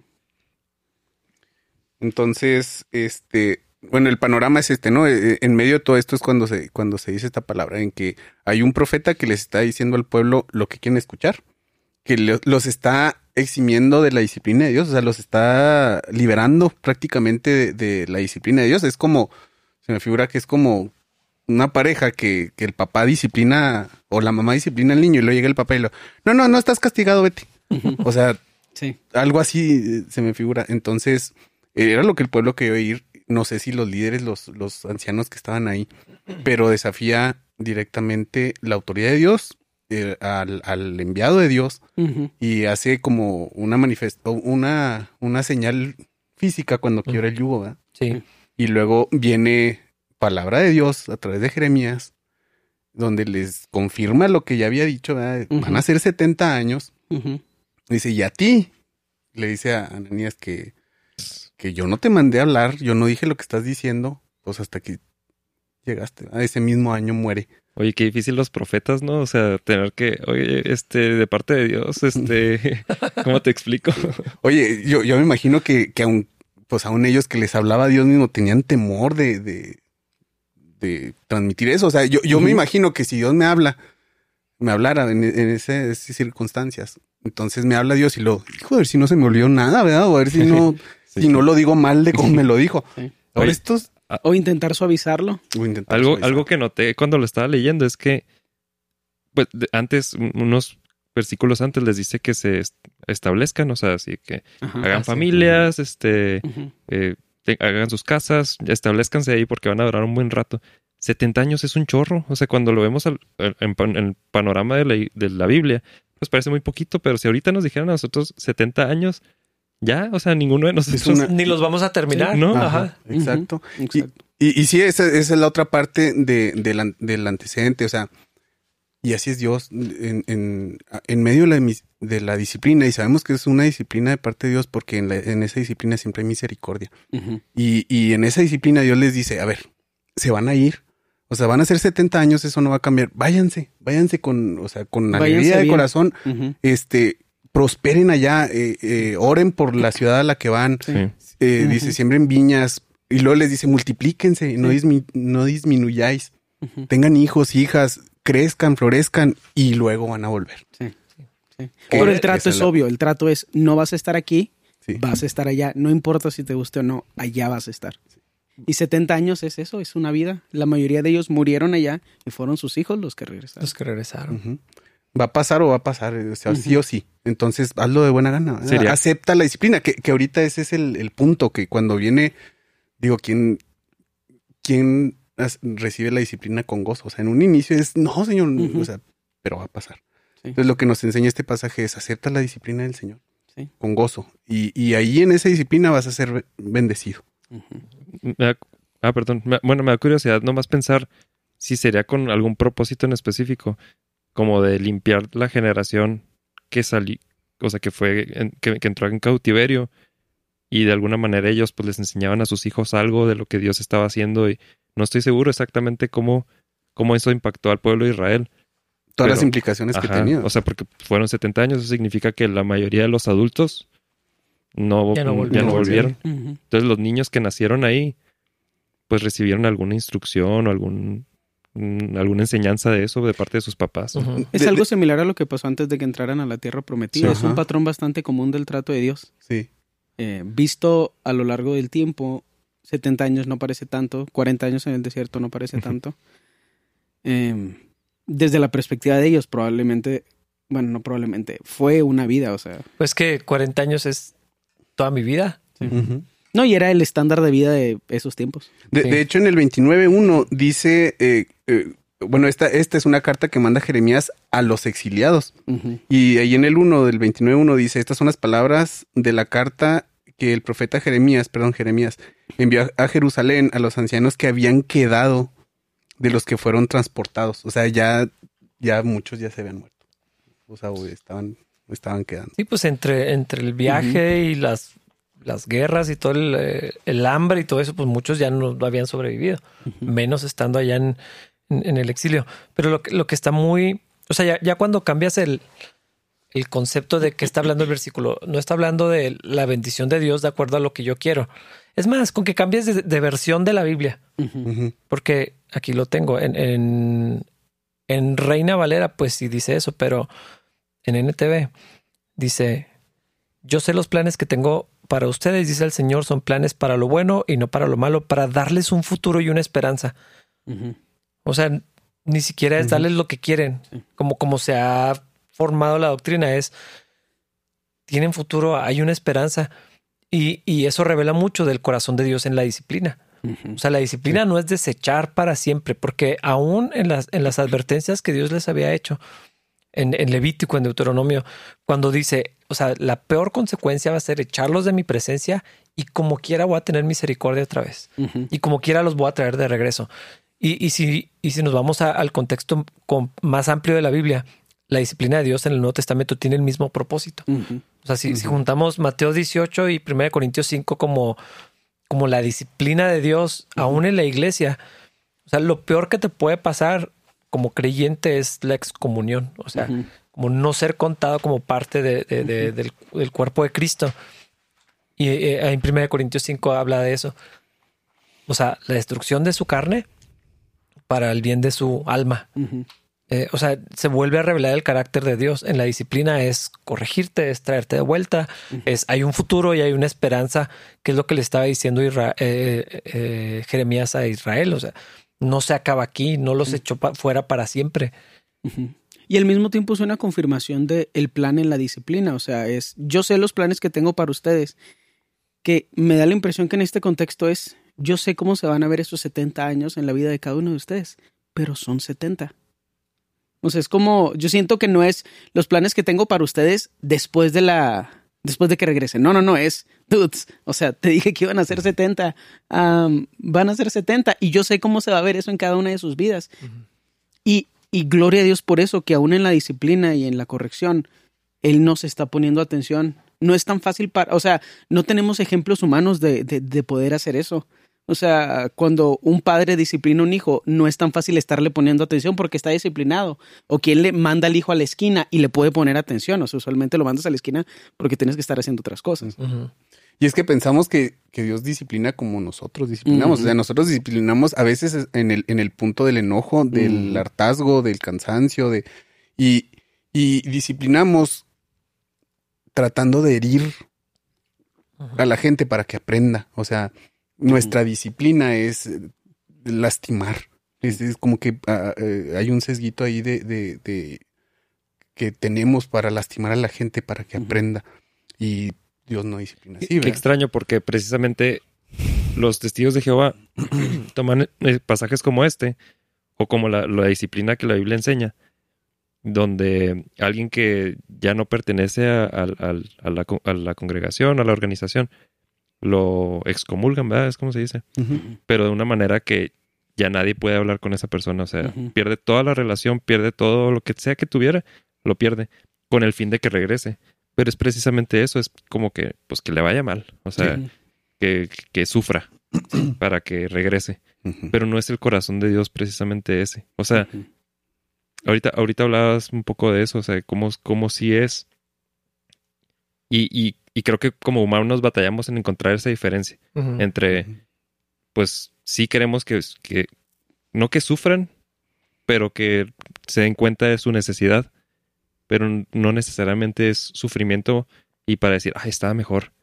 [1.99, 5.07] Entonces, este, bueno, el panorama es este, ¿no?
[5.07, 7.91] Eh, En medio de todo esto es cuando se, cuando se dice esta palabra, en
[7.91, 11.43] que hay un profeta que les está diciendo al pueblo lo que quieren escuchar,
[12.03, 17.49] que los está eximiendo de la disciplina de Dios, o sea, los está liberando prácticamente
[17.51, 18.83] de, de la disciplina de Dios.
[18.83, 19.29] Es como,
[19.85, 20.91] se me figura que es como
[21.47, 25.35] una pareja que, que el papá disciplina o la mamá disciplina al niño y luego
[25.35, 25.91] llega el papá y lo,
[26.25, 27.43] no, no, no estás castigado, vete.
[28.03, 28.37] O sea,
[28.73, 28.97] Sí.
[29.13, 30.65] algo así eh, se me figura.
[30.69, 31.33] Entonces,
[31.75, 33.03] eh, era lo que el pueblo quería oír.
[33.27, 35.87] No sé si los líderes, los, los ancianos que estaban ahí,
[36.43, 39.57] pero desafía directamente la autoridad de Dios
[39.89, 41.81] eh, al, al enviado de Dios
[42.39, 45.95] y hace como una manifesto, una, una señal
[46.35, 47.77] física cuando quiebra el yugo, ¿verdad?
[47.93, 48.21] Sí.
[48.57, 49.79] Y luego viene
[50.19, 52.13] palabra de Dios a través de Jeremías,
[52.91, 55.47] donde les confirma lo que ya había dicho, ¿verdad?
[55.49, 56.91] van a ser 70 años.
[57.87, 58.71] Dice, y a ti,
[59.33, 60.73] le dice a Ananías que,
[61.57, 64.59] que yo no te mandé a hablar, yo no dije lo que estás diciendo, pues
[64.59, 64.99] hasta que
[65.85, 66.27] llegaste.
[66.31, 67.47] A ese mismo año muere.
[67.73, 69.19] Oye, qué difícil los profetas, ¿no?
[69.19, 72.83] O sea, tener que, oye, este, de parte de Dios, este,
[73.23, 73.91] ¿cómo te explico?
[74.41, 76.27] Oye, yo, yo me imagino que, que aun
[76.67, 79.79] pues aún ellos que les hablaba Dios mismo tenían temor de, de,
[80.81, 81.87] de transmitir eso.
[81.87, 83.77] O sea, yo, yo me imagino que si Dios me habla,
[84.59, 88.79] me hablara en, en ese- esas circunstancias, entonces me habla Dios y lo, hijo, a
[88.79, 90.07] ver si no se me olvidó nada, ¿verdad?
[90.09, 90.75] O a ver si no,
[91.17, 91.23] Sí.
[91.23, 92.83] si no lo digo mal de cómo me lo dijo.
[92.95, 93.11] Sí.
[93.33, 93.91] Ahora Oye, estos,
[94.23, 95.39] O intentar suavizarlo.
[95.53, 96.27] a intentar Algo, suavizar.
[96.29, 98.25] algo que noté cuando lo estaba leyendo es que,
[99.33, 100.79] pues, de- antes, un- unos
[101.15, 102.75] versículos antes les dice que se est-
[103.07, 104.79] establezcan, o sea, así que Ajá.
[104.79, 106.41] hagan Ah, familias, este,
[106.87, 107.15] eh,
[107.59, 110.61] hagan sus casas, establezcanse ahí porque van a durar un buen rato.
[110.99, 114.15] 70 años es un chorro, o sea, cuando lo vemos al- en, pan- en el
[114.31, 115.83] panorama de la, de la Biblia,
[116.19, 119.21] pues parece muy poquito, pero si ahorita nos dijeran a nosotros 70 años,
[119.81, 121.07] ya, o sea, ninguno de nosotros...
[121.07, 122.55] una- Ni los vamos a terminar, Sí, ¿no?
[122.55, 122.65] Ajá.
[122.83, 123.61] Ajá, exacto.
[123.79, 124.23] Exacto.
[124.39, 127.89] Y, y sí, esa, esa es la otra parte de, del an- del antecedente, o
[127.89, 128.09] sea,
[129.01, 133.23] y así es Dios en, en, en medio de la, de la disciplina, y sabemos
[133.23, 136.21] que es una disciplina de parte de Dios porque en, la- en esa disciplina siempre
[136.21, 136.91] hay misericordia.
[137.55, 139.59] Y, y en esa disciplina Dios les dice, a ver,
[140.15, 140.83] se van a ir,
[141.29, 144.59] o sea, van a ser 70 años, eso no va a cambiar, váyanse, váyanse con,
[144.59, 145.73] o sea, con Váyanse alegría de bien.
[145.73, 146.13] corazón,
[146.61, 147.17] este,
[147.51, 150.93] prosperen allá, eh, eh, oren por la ciudad a la que van, Sí.
[151.39, 152.81] eh, dice, siembren viñas.
[153.09, 156.31] Y luego les dice, multiplíquense, no, dismi- no disminuyáis.
[156.87, 160.65] Tengan hijos, hijas, crezcan, florezcan y luego van a volver.
[160.77, 160.93] Sí.
[161.89, 162.87] Pero el trato es la- obvio.
[162.87, 164.51] El trato es no vas a estar aquí,
[164.85, 164.95] Sí.
[164.99, 165.71] vas a estar allá.
[165.75, 167.95] No importa si te guste o no, allá vas a estar.
[168.65, 170.41] Y 70 años es eso, es una vida.
[170.51, 173.61] La mayoría de ellos murieron allá y fueron sus hijos los que regresaron.
[173.63, 174.59] Los que regresaron.
[175.19, 177.05] Va a pasar o va a pasar, o sea, sí o sí.
[177.23, 178.65] Entonces, hazlo de buena gana.
[178.65, 182.33] Sería- Acepta la disciplina, que, que ahorita ese es el, el punto, que cuando viene,
[182.99, 183.59] digo, ¿quién,
[184.63, 185.17] quién
[185.61, 187.03] recibe la disciplina con gozo?
[187.07, 188.99] O sea, en un inicio es, no, señor, o sea,
[189.41, 189.97] pero va a pasar.
[190.35, 190.49] Sí.
[190.49, 193.19] Entonces, lo que nos enseña este pasaje es acepta la disciplina del Señor
[193.55, 193.69] Sí.
[193.79, 194.27] con gozo.
[194.45, 197.23] Y, y ahí en esa disciplina vas a ser be- bendecido.
[197.49, 197.63] Ujú.
[198.21, 198.57] Me da-
[199.01, 199.41] ah, perdón.
[199.45, 201.09] Me- bueno, me da curiosidad nomás pensar
[201.57, 203.77] si sería con algún propósito en específico,
[204.37, 206.21] como de limpiar la generación
[206.69, 207.19] que salí,
[207.59, 209.89] o sea, que fue, en- que, que entró en cautiverio
[210.69, 213.57] y de alguna manera ellos pues les enseñaban a sus hijos algo de lo que
[213.57, 214.59] Dios estaba haciendo y
[214.95, 216.45] no estoy seguro exactamente cómo,
[216.93, 218.49] cómo eso impactó al pueblo de Israel.
[219.15, 220.39] Todas Pero- las implicaciones que tenía.
[220.45, 223.89] O sea, porque fueron 70 años, eso significa que la mayoría de los adultos
[224.75, 225.67] no, Ya no ya volvieron.
[225.67, 226.17] no volvieron.
[226.23, 226.49] Ujú.
[226.49, 228.15] Entonces los niños que nacieron ahí,
[229.07, 231.25] pues recibieron alguna instrucción o algún,
[232.15, 234.15] alguna enseñanza de eso de parte de sus papás.
[234.15, 234.45] Ujú.
[234.51, 236.57] Es De- algo de- similar a lo que pasó antes de que entraran a la
[236.57, 237.27] tierra prometida.
[237.27, 237.55] Sí, es un ajá.
[237.55, 239.33] patrón bastante común del trato de Dios.
[239.39, 239.69] sí.
[240.19, 242.43] Eh, visto a lo largo del tiempo,
[242.81, 246.15] 70 años no parece tanto, 40 años en el desierto no parece tanto.
[247.23, 247.75] Eh,
[248.25, 250.23] desde la perspectiva de ellos, probablemente,
[250.69, 252.79] bueno, no probablemente, fue una vida, o sea.
[252.97, 254.33] Pues que 40 años es
[254.95, 255.61] toda mi vida.
[255.79, 256.23] Ujú.
[256.53, 258.71] No, y era el estándar de vida de esos tiempos.
[258.91, 259.09] De, Sí.
[259.09, 263.59] de hecho, en el 29.1 dice, eh, eh, bueno, esta, esta es una carta que
[263.59, 265.53] manda Jeremías a los exiliados.
[266.09, 270.05] Y ahí en el 1 del 29.1 dice, estas son las palabras de la carta
[270.37, 272.17] que el profeta Jeremías, perdón, Jeremías,
[272.57, 275.51] envió a Jerusalén a los ancianos que habían quedado
[276.19, 277.65] de los que fueron transportados.
[277.65, 278.27] O sea, ya,
[278.79, 280.05] ya muchos ya se habían muerto.
[280.67, 281.57] O sea, estaban,
[281.89, 282.51] estaban quedando.
[282.55, 284.93] Sí, pues entre, entre el viaje y las,
[285.47, 288.77] las guerras y todo el, eh, el hambre y todo eso, pues muchos ya no
[288.85, 289.57] habían sobrevivido,
[290.01, 291.17] menos estando allá en,
[291.69, 292.45] en- en el exilio.
[292.75, 295.61] Pero lo que, lo que está muy, o sea, ya, ya cuando cambias el,
[296.51, 300.19] el concepto de que está hablando el versículo, no está hablando de la bendición de
[300.19, 301.49] Dios de acuerdo a lo que yo quiero.
[301.95, 304.19] Es más, con que cambies de, de versión de la Biblia,
[305.07, 307.43] porque aquí lo tengo en, en,
[308.07, 310.29] en Reina Valera, pues sí dice eso, pero
[311.03, 311.69] en NTV
[312.35, 312.87] dice,
[313.63, 317.07] yo sé los planes que tengo para ustedes, dice el Señor, son planes para lo
[317.07, 320.15] bueno y no para lo malo, para darles un futuro y una esperanza.
[321.43, 321.81] O sea,
[322.25, 324.03] ni siquiera es darles lo que quieren, Sí.
[324.15, 325.13] como, como se ha
[325.51, 326.73] formado la doctrina, es,
[328.05, 329.69] tienen futuro, hay una esperanza.
[330.29, 333.17] Y, y eso revela mucho del corazón de Dios en la disciplina.
[333.73, 337.59] O sea, la disciplina no es desechar para siempre, porque aún en las, en las
[337.59, 339.21] advertencias que Dios les había hecho,
[339.93, 341.45] en, en Levítico, en Deuteronomio,
[341.85, 345.63] cuando dice, o sea, la peor consecuencia va a ser echarlos de mi presencia
[345.95, 348.09] y como quiera voy a tener misericordia otra vez
[348.51, 350.09] y como quiera los voy a traer de regreso.
[350.59, 354.09] Y, y si, y si nos vamos a- al contexto con- más amplio de la
[354.09, 354.45] Biblia,
[354.89, 357.43] la disciplina de Dios en el Nuevo Testamento tiene el mismo propósito.
[358.03, 361.37] O sea, si, juntamos Mateo 18 y 1 Corintios 5 como,
[362.07, 364.79] como la disciplina de Dios, aún en la iglesia,
[365.45, 367.11] o sea, lo peor que te puede pasar
[367.49, 369.51] como creyente es la excomunión.
[369.57, 369.87] O sea.
[370.37, 374.13] Como no ser contado como parte de- de- de- del, del cuerpo de Cristo.
[375.15, 377.33] Y eh, en 1 Corintios 5 habla de eso.
[378.45, 380.05] O sea, la destrucción de su carne
[381.07, 382.49] para el bien de su alma.
[383.29, 385.63] Eh, o sea, se vuelve a revelar el carácter de Dios.
[385.63, 388.47] En la disciplina es corregirte, es traerte de vuelta,
[388.85, 390.69] es hay un futuro y hay una esperanza,
[391.03, 394.71] que es lo que le estaba diciendo Isra- eh, eh, Jeremías a Israel.
[394.73, 394.93] O sea,
[395.39, 398.13] no se acaba aquí, no los echó pa- fuera para siempre.
[399.27, 402.33] Y al mismo tiempo es una confirmación de el plan en la disciplina.
[402.33, 404.77] O sea, es yo sé los planes que tengo para ustedes.
[405.63, 408.83] Que me da la impresión que en este contexto es yo sé cómo se van
[408.83, 411.17] a ver esos 70 años en la vida de cada uno de ustedes,
[411.53, 412.53] pero son 70.
[413.61, 416.91] O sea, es como yo siento que no es los planes que tengo para ustedes
[417.01, 418.11] después de la
[418.43, 419.21] después de que regresen.
[419.21, 420.47] No, no, no, es dudes.
[420.63, 422.35] O sea, te dije que iban a ser 70.
[422.69, 425.57] am, van a ser 70 y yo sé cómo se va a ver eso en
[425.57, 426.49] cada una de sus vidas.
[427.91, 431.07] Y gloria a Dios por eso, que aún en la disciplina y en la corrección,
[431.61, 433.15] Él nos está poniendo atención.
[433.39, 437.13] No es tan fácil para, o sea, no tenemos ejemplos humanos de, de, de poder
[437.13, 437.67] hacer eso.
[438.09, 442.05] O sea, cuando un padre disciplina a un hijo, no es tan fácil estarle poniendo
[442.05, 443.37] atención porque está disciplinado.
[443.67, 446.41] O quien le manda al hijo a la esquina y le puede poner atención.
[446.41, 447.65] O sea, usualmente lo mandas a la esquina
[447.97, 449.35] porque tienes que estar haciendo otras cosas.
[450.19, 453.39] Y es que pensamos que, que Dios disciplina como nosotros disciplinamos.
[453.41, 457.19] O sea, nosotros disciplinamos a veces en el, en el punto del enojo, del Ujú.
[457.19, 458.83] hartazgo, del cansancio, de.
[459.37, 459.69] Y,
[460.13, 461.45] y disciplinamos
[462.73, 463.73] tratando de herir
[465.17, 466.47] a la gente para que aprenda.
[466.55, 466.91] O sea,
[467.37, 469.11] nuestra disciplina es eh,
[469.65, 470.37] lastimar.
[470.81, 474.21] Es, es como que ah, eh, hay un sesguito ahí de, de, de-
[475.13, 477.83] que tenemos para lastimar a la gente para que aprenda.
[478.39, 478.73] Y
[479.07, 481.61] Dios no disciplina así, Qué extraño porque precisamente
[482.35, 483.35] los testigos de Jehová
[484.13, 485.77] toman eh, pasajes como este
[486.37, 488.35] o como la, la disciplina que la Biblia enseña,
[489.23, 492.45] donde alguien que ya no pertenece a,
[493.09, 495.09] la, co- a la congregación, a la organización,
[495.81, 497.27] lo excomulgan, ¿verdad?
[497.27, 497.81] Es como se dice.
[498.45, 499.51] Pero de una manera que
[499.95, 501.43] ya nadie puede hablar con esa persona.
[501.43, 504.63] O sea, pierde toda la relación, pierde todo lo que sea que tuviera,
[505.03, 505.49] lo pierde
[505.89, 506.97] con el fin de que regrese.
[507.37, 510.07] Pero es precisamente eso, es como que, pues que le vaya mal.
[510.23, 510.59] O sea,
[511.19, 512.31] que, que sufra
[512.97, 514.01] para que regrese.
[514.51, 516.65] Pero no es el corazón de Dios precisamente ese.
[516.77, 517.07] O sea,
[518.25, 521.45] ahorita, ahorita hablabas un poco de eso, o sea, cómo, cómo sí es.
[523.07, 527.45] Y, y, y creo que como humanos batallamos en encontrar esa diferencia entre,
[528.13, 529.85] pues sí queremos que, que
[530.53, 531.29] no que sufran,
[532.07, 532.73] pero que
[533.05, 534.51] se den cuenta de su necesidad,
[535.27, 537.67] pero no necesariamente es sufrimiento
[538.05, 539.33] y para decir, ay, estaba mejor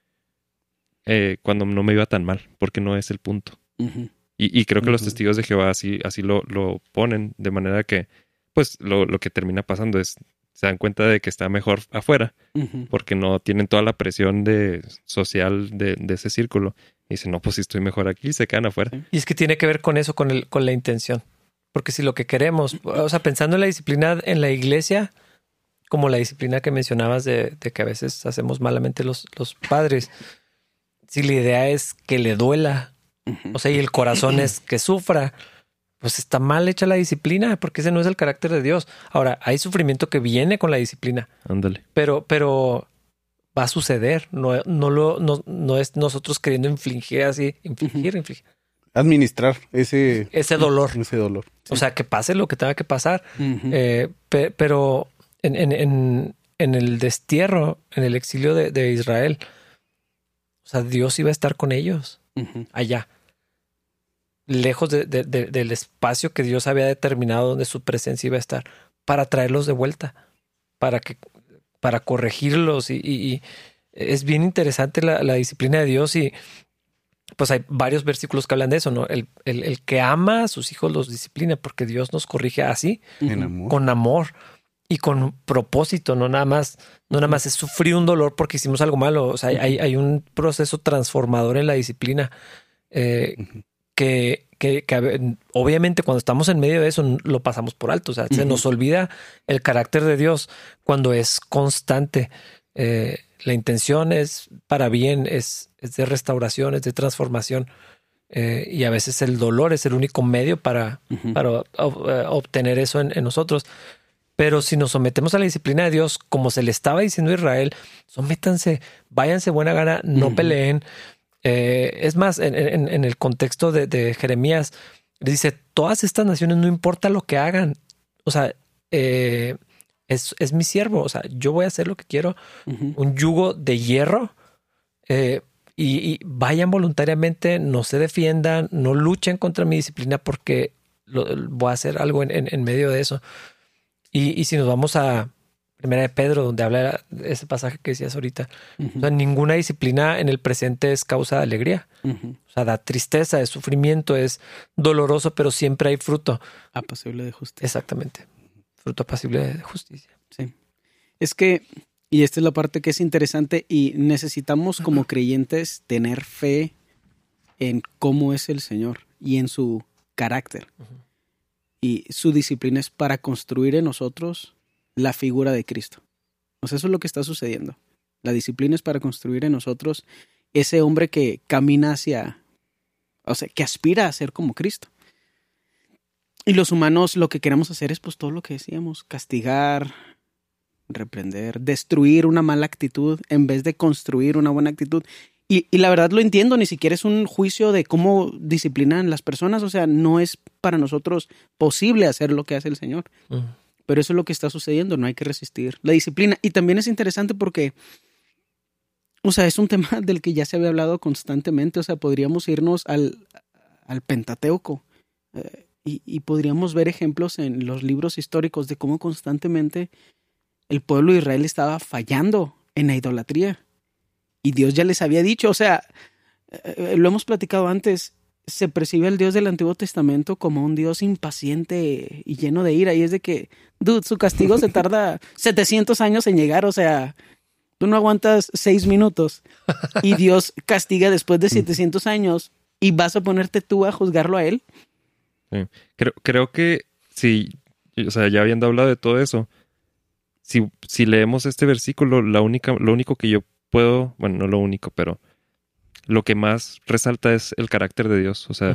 [1.07, 3.59] eh, cuando no me iba tan mal, porque no es el punto.
[3.79, 7.85] Y, y creo que los testigos de Jehová así, así lo, lo ponen, de manera
[7.85, 8.09] que,
[8.53, 10.17] pues, lo, lo que termina pasando es,
[10.53, 12.35] se dan cuenta de que está mejor afuera,
[12.89, 16.75] porque no tienen toda la presión de, social de, de ese círculo.
[17.09, 18.91] Y dicen, no, pues si estoy mejor aquí, se quedan afuera.
[19.11, 21.23] Y es que tiene que ver con eso, con, el, con la intención.
[21.73, 25.13] Porque si lo que queremos, o sea, pensando en la disciplina en la iglesia,
[25.89, 30.11] como la disciplina que mencionabas de, de que a veces hacemos malamente los, los padres,
[31.09, 32.95] si la idea es que le duela,
[33.53, 35.33] o sea, y el corazón es que sufra,
[35.99, 38.87] pues está mal hecha la disciplina, porque ese no es el carácter de Dios.
[39.11, 41.83] Ahora, hay sufrimiento que viene con la disciplina, Ándale.
[41.95, 42.89] pero, pero
[43.57, 44.29] va a suceder.
[44.33, 48.45] No, no, lo, no, no es nosotros queriendo infligir así, infligir, infligir
[48.97, 50.91] Administrar ese, ese dolor.
[50.97, 51.47] ese dolor.
[51.71, 53.23] O sea, que pase lo que tenga que pasar.
[53.39, 55.09] Eh, pe- pero
[55.45, 59.39] en, en, en, en el destierro, en el exilio de, de Israel,
[60.67, 62.21] o sea, Dios iba a estar con ellos
[62.73, 63.09] allá,
[64.47, 68.41] lejos de- de- de- del espacio que Dios había determinado donde su presencia iba a
[68.41, 68.65] estar,
[69.05, 70.15] para traerlos de vuelta,
[70.79, 71.17] para que
[71.81, 72.89] para corregirlos.
[72.91, 73.43] Y, y- y
[73.93, 76.33] es bien interesante la, la disciplina de Dios y
[77.37, 79.07] pues hay varios versículos que hablan de eso, ¿no?
[79.07, 83.01] El, el- el que ama a sus hijos los disciplina porque Dios nos corrige así,
[83.43, 83.69] amor.
[83.71, 84.29] con amor
[84.95, 86.79] y con propósito, no nada más,
[87.09, 89.27] no nada más es sufrir un dolor porque hicimos algo malo.
[89.29, 92.31] O sea, hay- hay, un proceso transformador en la disciplina
[92.91, 93.35] eh,
[93.95, 94.85] que, que-
[95.53, 98.13] obviamente cuando estamos en medio de eso lo pasamos por alto.
[98.13, 99.11] O sea, se nos olvida
[99.47, 100.49] el carácter de Dios
[100.83, 102.31] cuando es constante.
[102.75, 107.67] Eh, la intención es para bien, es, es de restauración, es de transformación.
[108.31, 111.01] Eh, y a veces el dolor es el único medio para,
[111.35, 113.65] para ob- eh, obtener eso en, en nosotros.
[114.37, 117.35] Pero si nos sometemos a la disciplina de Dios, como se le estaba diciendo a
[117.35, 117.73] Israel,
[118.07, 118.81] sométanse,
[119.11, 120.83] váyanse buena gana, no peleen.
[121.45, 124.73] Eh, es más, en, en- en el contexto de, de Jeremías,
[125.21, 127.75] dice, todas estas naciones, no importa lo que hagan,
[128.25, 128.55] o sea,
[128.91, 129.57] eh,
[130.09, 132.35] es, es mi siervo, o sea, yo voy a hacer lo que quiero,
[132.97, 134.35] un yugo de hierro,
[135.09, 135.43] eh,
[135.77, 140.73] y, y vayan voluntariamente, no se defiendan, no luchen contra mi disciplina porque
[141.07, 143.21] lo- voy a hacer algo en, en- en medio de eso.
[144.15, 145.29] Y, y si nos vamos a
[145.77, 148.49] Primera de Pedro, donde habla ese pasaje que decías ahorita,
[148.97, 151.89] o sea, ninguna disciplina en el presente es causa de alegría.
[152.05, 154.41] O sea, da tristeza, es sufrimiento, es
[154.77, 156.41] doloroso, pero siempre hay fruto.
[156.73, 157.67] Apacible de justicia.
[157.67, 158.27] Exactamente.
[158.77, 160.11] Fruto apacible de justicia.
[160.31, 160.55] Sí.
[161.21, 161.67] Es que,
[162.09, 166.73] y esta es la parte que es interesante, y necesitamos como creyentes tener fe
[167.59, 169.83] en cómo es el Señor y en su
[170.15, 170.69] carácter.
[171.85, 174.55] Y su disciplina es para construir en nosotros
[174.95, 176.03] la figura de Cristo.
[176.63, 177.77] O sea, eso es lo que está sucediendo.
[178.23, 180.07] La disciplina es para construir en nosotros
[180.55, 182.43] ese hombre que camina hacia,
[183.27, 184.89] o sea, que aspira a ser como Cristo.
[186.47, 189.95] Y los humanos lo que queremos hacer es pues todo lo que decíamos, castigar,
[190.89, 195.03] reprender, destruir una mala actitud en vez de construir una buena actitud.
[195.49, 199.21] Y, y la verdad lo entiendo, ni siquiera es un juicio de cómo disciplinan las
[199.21, 201.29] personas, o sea, no es para nosotros
[201.59, 203.05] posible hacer lo que hace el Señor.
[203.29, 203.41] Mm.
[203.87, 206.39] Pero eso es lo que está sucediendo, no hay que resistir la disciplina.
[206.41, 207.75] Y también es interesante porque,
[209.23, 212.49] o sea, es un tema del que ya se había hablado constantemente, o sea, podríamos
[212.49, 213.27] irnos al,
[213.87, 214.83] al Pentateuco
[215.35, 219.91] eh, y, y podríamos ver ejemplos en los libros históricos de cómo constantemente
[220.71, 223.64] el pueblo de Israel estaba fallando en la idolatría.
[224.45, 225.83] Y Dios ya les había dicho, o sea,
[226.51, 228.13] eh, lo hemos platicado antes,
[228.47, 232.93] se percibe al Dios del Antiguo Testamento como un Dios impaciente y lleno de ira.
[232.93, 233.49] Y es de que,
[233.81, 236.67] dude, su castigo se tarda 700 años en llegar.
[236.67, 237.17] O sea,
[237.79, 239.43] tú no aguantas seis minutos
[240.03, 244.45] y Dios castiga después de 700 años y vas a ponerte tú a juzgarlo a
[244.45, 244.63] él.
[245.97, 246.85] Creo, creo que
[247.15, 247.49] si,
[247.97, 249.49] o sea, ya habiendo hablado de todo eso,
[250.43, 254.59] si, si leemos este versículo, la única, lo único que yo puedo, bueno, no lo
[254.59, 255.21] único, pero
[256.07, 258.49] lo que más resalta es el carácter de Dios.
[258.51, 258.75] O sea,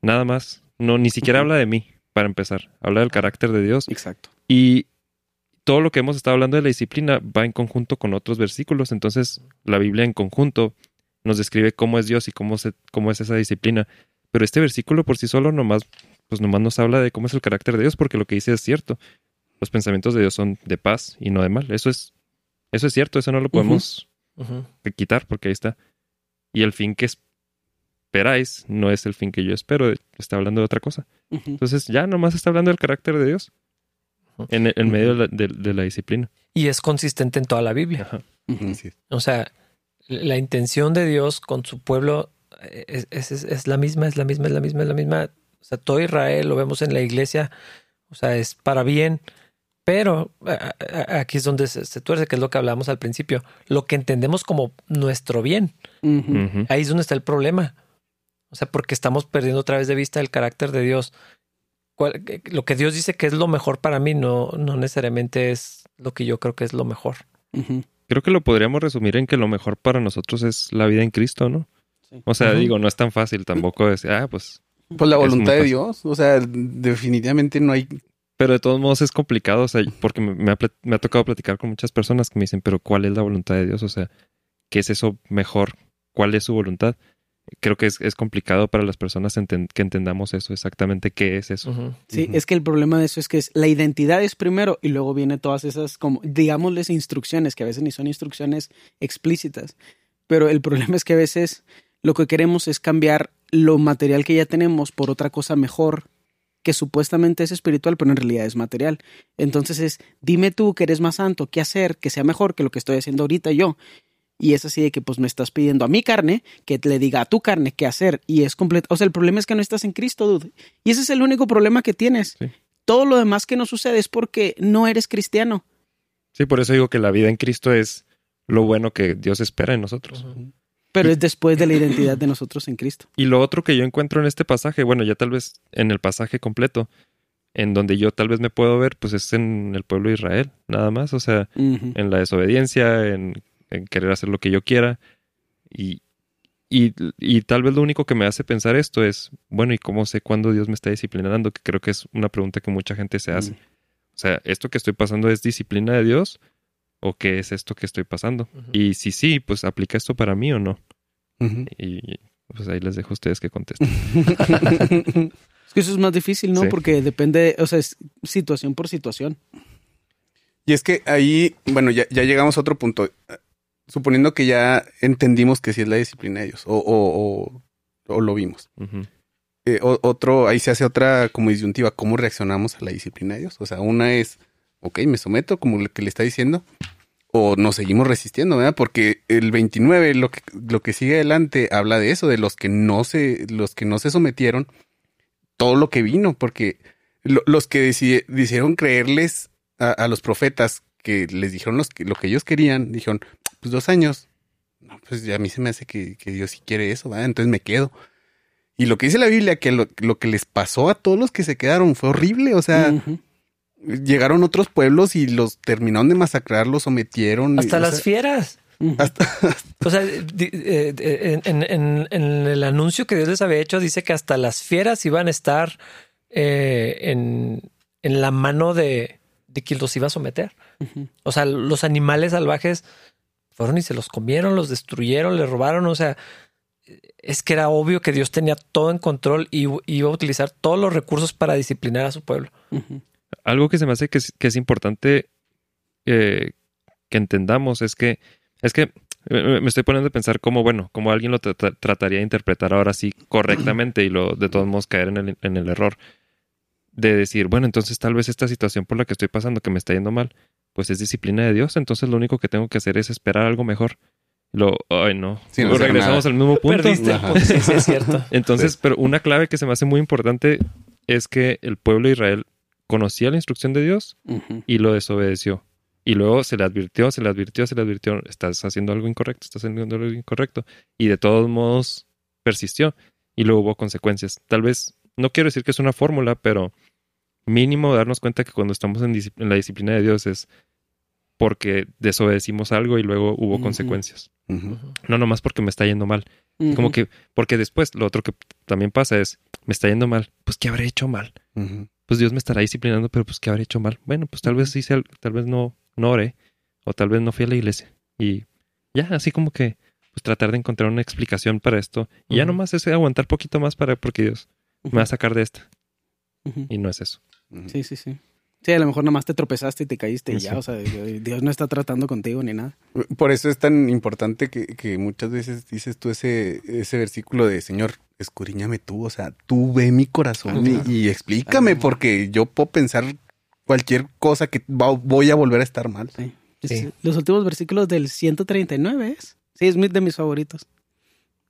[0.00, 0.62] nada más.
[0.78, 2.70] No, ni siquiera habla de mí, para empezar.
[2.80, 3.88] Habla del carácter de Dios.
[3.88, 4.30] Exacto.
[4.48, 4.86] Y
[5.64, 8.92] todo lo que hemos estado hablando de la disciplina va en conjunto con otros versículos.
[8.92, 10.74] Entonces, la Biblia en conjunto
[11.24, 13.86] nos describe cómo es Dios y cómo, se, cómo es esa disciplina.
[14.30, 15.82] Pero este versículo por sí solo nomás,
[16.26, 18.52] pues nomás nos habla de cómo es el carácter de Dios, porque lo que dice
[18.52, 18.98] es cierto.
[19.60, 21.70] Los pensamientos de Dios son de paz y no de mal.
[21.70, 22.12] Eso es,
[22.72, 24.64] eso es cierto, eso no lo podemos Ujú.
[24.96, 25.76] quitar, porque ahí está.
[26.52, 30.64] Y el fin que esperáis no es el fin que yo espero, está hablando de
[30.66, 31.06] otra cosa.
[31.30, 31.42] Ujú.
[31.50, 33.52] Entonces, ya nomás está hablando del carácter de Dios
[34.48, 36.30] en, en medio de la, de- de la disciplina.
[36.54, 38.02] Y es consistente en toda la Biblia.
[38.02, 38.22] Ajá.
[39.08, 39.50] O sea,
[40.08, 42.30] la intención de Dios con su pueblo
[42.62, 44.94] eh, es, es- es- es la misma, es la misma, es la misma, es la
[44.94, 45.30] misma.
[45.60, 47.50] O sea, todo Israel lo vemos en la iglesia.
[48.10, 49.20] O sea, es para bien.
[49.84, 52.98] Pero a- a- aquí es donde se, se tuerce, que es lo que hablábamos al
[52.98, 53.42] principio.
[53.66, 55.74] Lo que entendemos como nuestro bien.
[56.68, 57.74] Ahí es donde está el problema.
[58.50, 61.12] O sea, porque estamos perdiendo otra vez de vista el carácter de Dios.
[62.50, 66.12] Lo que Dios dice que es lo mejor para mí no, no necesariamente es lo
[66.12, 67.16] que yo creo que es lo mejor.
[68.08, 71.10] Creo que lo podríamos resumir en que lo mejor para nosotros es la vida en
[71.10, 71.66] Cristo, ¿no?
[72.10, 72.20] Sí.
[72.24, 74.60] O sea, digo, no es tan fácil tampoco decir, ah, pues.
[74.96, 75.62] Pues la voluntad de.
[75.64, 77.88] Dios, o sea, definitivamente no hay
[78.36, 81.58] Pero de todos modos es complicado, o sea, porque me, ha, me ha tocado platicar
[81.58, 83.82] con muchas personas que me dicen, pero ¿cuál es la voluntad de Dios?
[83.82, 84.10] O sea,
[84.70, 85.74] ¿qué es eso mejor?
[86.12, 86.96] ¿Cuál es su voluntad?
[87.60, 91.50] Creo que es, es complicado para las personas enten- que entendamos eso, exactamente qué es
[91.50, 91.94] eso.
[92.08, 94.88] Sí, es que el problema de eso es que es, la identidad es primero y
[94.88, 98.70] luego vienen todas esas, como, digámosles, instrucciones, que a veces ni son instrucciones
[99.00, 99.76] explícitas.
[100.26, 101.64] Pero el problema es que a veces
[102.02, 106.04] lo que queremos es cambiar lo material que ya tenemos por otra cosa mejor,
[106.62, 108.98] que supuestamente es espiritual, pero en realidad es material.
[109.36, 112.70] Entonces es, dime tú que eres más santo, qué hacer, que sea mejor que lo
[112.70, 113.76] que estoy haciendo ahorita yo.
[114.38, 117.20] Y es así de que pues me estás pidiendo a mi carne que le diga
[117.20, 118.20] a tu carne qué hacer.
[118.26, 118.88] Y es completo.
[118.90, 120.52] O sea, el problema es que no estás en Cristo, dude.
[120.82, 122.36] Y ese es el único problema que tienes.
[122.38, 122.46] Sí.
[122.84, 125.64] Todo lo demás que no sucede es porque no eres cristiano.
[126.32, 128.04] Sí, por eso digo que la vida en Cristo es
[128.48, 130.26] lo bueno que Dios espera en nosotros.
[130.92, 133.06] Pero es después de la identidad de nosotros en Cristo.
[133.16, 135.98] Y lo otro que yo encuentro en este pasaje, bueno, ya tal vez en el
[135.98, 136.88] pasaje completo,
[137.54, 140.50] en donde yo tal vez me puedo ver, pues es en el pueblo de Israel,
[140.68, 141.14] nada más.
[141.14, 145.00] O sea, en la desobediencia, en, en querer hacer lo que yo quiera.
[145.70, 146.02] Y,
[146.68, 150.04] y, y tal vez lo único que me hace pensar esto es, bueno, ¿y cómo
[150.06, 151.50] sé cuándo Dios me está disciplinando?
[151.52, 153.52] Que creo que es una pregunta que mucha gente se hace.
[153.52, 153.56] Mm.
[154.14, 156.38] O sea, ¿esto que estoy pasando es disciplina de Dios?
[157.04, 158.48] ¿O qué es esto que estoy pasando?
[158.72, 160.78] Y si sí, pues aplica esto para mí o no.
[161.76, 162.20] Y
[162.54, 163.88] pues ahí les dejo a ustedes que contesten.
[165.66, 166.62] es que eso es más difícil, ¿no?
[166.62, 166.68] Sí.
[166.68, 169.36] Porque depende, o sea, es situación por situación.
[170.64, 173.10] Y es que ahí, bueno, ya, ya llegamos a otro punto.
[173.88, 177.52] suponiendo que ya entendimos que sí es la disciplina de Dios o, o,
[178.06, 178.70] o, o lo vimos.
[179.64, 183.40] Eh, o- otro, ahí se hace otra como disyuntiva, ¿cómo reaccionamos a la disciplina de
[183.40, 183.56] Dios?
[183.60, 184.38] O sea, una es,
[184.82, 186.64] ok, me someto, como lo que le está diciendo,
[187.32, 188.74] o nos seguimos resistiendo, ¿verdad?
[188.74, 192.68] Porque el 29, lo que, lo que sigue adelante, habla de eso, de los que
[192.68, 194.66] no se, los que no se sometieron,
[195.56, 196.78] todo lo que vino, porque
[197.22, 202.44] lo- los que decidieron creerles a, los profetas que les dijeron los lo que ellos
[202.44, 203.20] querían, dijeron,
[203.60, 204.28] pues dos años.
[204.80, 207.24] No, pues a mí se me hace que, que Dios sí quiere eso, ¿verdad?
[207.26, 207.90] Entonces me quedo.
[208.76, 211.30] Y lo que dice la Biblia, que lo, lo que les pasó a todos los
[211.30, 212.54] que se quedaron fue horrible.
[212.54, 212.88] O sea.
[213.86, 217.58] Llegaron otros pueblos y los terminaron de masacrar, los sometieron.
[217.58, 218.58] Hasta las sea, fieras.
[218.78, 218.96] Ujú.
[219.84, 224.12] O sea, eh, en, en- en el anuncio que Dios les había hecho, dice que
[224.12, 225.78] hasta las fieras iban a estar
[226.30, 227.62] eh, en,
[228.02, 229.18] en la mano de,
[229.48, 230.52] de quien los iba a someter.
[231.22, 232.84] O sea, los animales salvajes
[233.52, 235.86] fueron y se los comieron, los destruyeron, les robaron.
[235.86, 236.16] O sea,
[237.18, 240.78] es que era obvio que Dios tenía todo en control y iba a utilizar todos
[240.78, 242.50] los recursos para disciplinar a su pueblo.
[243.44, 245.28] Algo que se me hace que es, que es importante
[246.06, 246.52] eh,
[247.08, 248.18] que entendamos es que
[248.62, 248.92] es que
[249.30, 252.92] me estoy poniendo a pensar cómo, bueno, cómo alguien lo tra- trataría de interpretar ahora
[252.92, 255.96] sí correctamente y lo de todos modos caer en el, en el error
[256.92, 259.78] de decir, bueno, entonces tal vez esta situación por la que estoy pasando que me
[259.78, 260.34] está yendo mal,
[260.72, 263.62] pues es disciplina de Dios, entonces lo único que tengo que hacer es esperar algo
[263.64, 263.92] mejor.
[264.52, 266.82] Lo, ay no, Sí, no regresamos al mismo punto.
[266.82, 267.28] Perdiste el Ajá.
[267.32, 267.46] punto.
[267.46, 268.24] Sí, sí, es cierto.
[268.32, 270.58] Entonces, pero una clave que se me hace muy importante
[271.06, 272.46] es que el pueblo de Israel
[272.86, 274.16] conocía la instrucción de Dios
[274.66, 275.64] y lo desobedeció.
[276.04, 279.44] Y luego se le advirtió, se le advirtió, se le advirtió, estás haciendo algo incorrecto,
[279.44, 280.64] estás haciendo algo incorrecto.
[280.98, 282.06] Y de todos modos
[282.42, 282.94] persistió
[283.36, 284.40] y luego hubo consecuencias.
[284.48, 286.72] Tal vez, no quiero decir que es una fórmula, pero
[287.46, 290.48] mínimo darnos cuenta que cuando estamos en, en la disciplina de Dios es
[291.42, 294.30] porque desobedecimos algo y luego hubo consecuencias.
[294.48, 294.78] Ujú.
[295.08, 296.24] No nomás porque me está yendo mal.
[296.76, 298.32] Como que, porque después lo otro que
[298.66, 301.32] también pasa es, me está yendo mal, pues ¿qué habré hecho mal?
[302.12, 303.98] Pues Dios me estará disciplinando, pero pues ¿qué habré hecho mal?
[304.04, 306.36] Bueno, pues tal vez hice, al- tal vez no, no oré,
[306.84, 307.90] o tal vez no fui a la iglesia.
[308.18, 308.44] Y
[308.92, 309.78] ya, así como que,
[310.12, 312.10] pues tratar de encontrar una explicación para esto.
[312.28, 312.52] Y ya Ujú.
[312.52, 314.50] nomás es aguantar poquito más para, porque Dios
[314.82, 315.70] me va a sacar de esta.
[316.68, 317.22] Y no es eso.
[317.66, 318.18] Sí, sí, sí.
[318.64, 320.46] Sí, a lo mejor nomás te tropezaste y te caíste y Sí.
[320.46, 322.76] ya, o sea, Dios no está tratando contigo ni nada.
[323.16, 327.60] Por eso es tan importante que, que muchas veces dices tú ese, ese versículo de
[327.60, 333.04] Señor, escudriñame tú, o sea, tú ve mi corazón y, explícame, porque yo puedo pensar
[333.66, 336.10] cualquier cosa que va- voy a volver a estar mal.
[336.16, 336.32] Sí.
[336.62, 336.92] Sí.
[337.02, 339.36] Los últimos versículos del 139 es.
[339.54, 340.66] Sí, es de mis favoritos.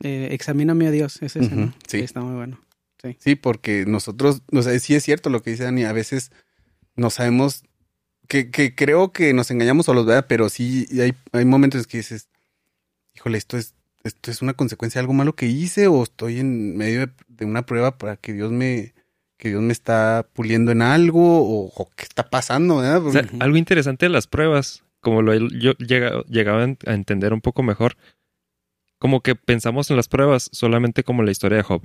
[0.03, 1.99] Eh, examíname a Dios, es ese, sí.
[2.01, 2.59] Está muy bueno.
[3.19, 6.31] Sí, porque nosotros, o sea, sí es cierto lo que dice Dani, a veces
[6.97, 7.65] no sabemos,
[8.29, 10.27] que, que creo que nos engañamos solos, ¿verdad?
[10.29, 12.29] Pero sí hay, hay momentos que dices,
[13.15, 13.75] híjole, esto es,
[14.05, 17.45] esto es una consecuencia de algo malo que hice o estoy en medio de, de
[17.45, 18.95] una prueba para que Dios me,
[19.39, 23.05] que Dios me está puliendo en algo o, o qué está pasando, ¿verdad?
[23.07, 23.37] O sea, Ujú.
[23.41, 27.33] algo interesante de las pruebas, como lo he- yo llega- llegaba a en- a entender
[27.33, 27.97] un poco mejor,
[28.99, 31.83] como que pensamos en las pruebas solamente como la historia de Job.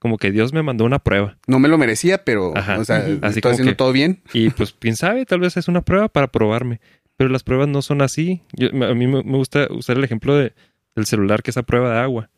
[0.00, 1.36] Como que Dios me mandó una prueba.
[1.46, 2.78] no me lo merecía, pero, Ajá.
[2.80, 2.96] o sea.
[3.22, 4.22] Así estoy haciendo que- todo bien.
[4.32, 6.80] Y pues, quién sabe, tal vez es una prueba para probarme.
[7.16, 8.42] Pero las pruebas no son así.
[8.54, 10.54] Yo- a mí me gusta usar el ejemplo de,
[10.96, 12.30] del celular, que es a prueba de agua.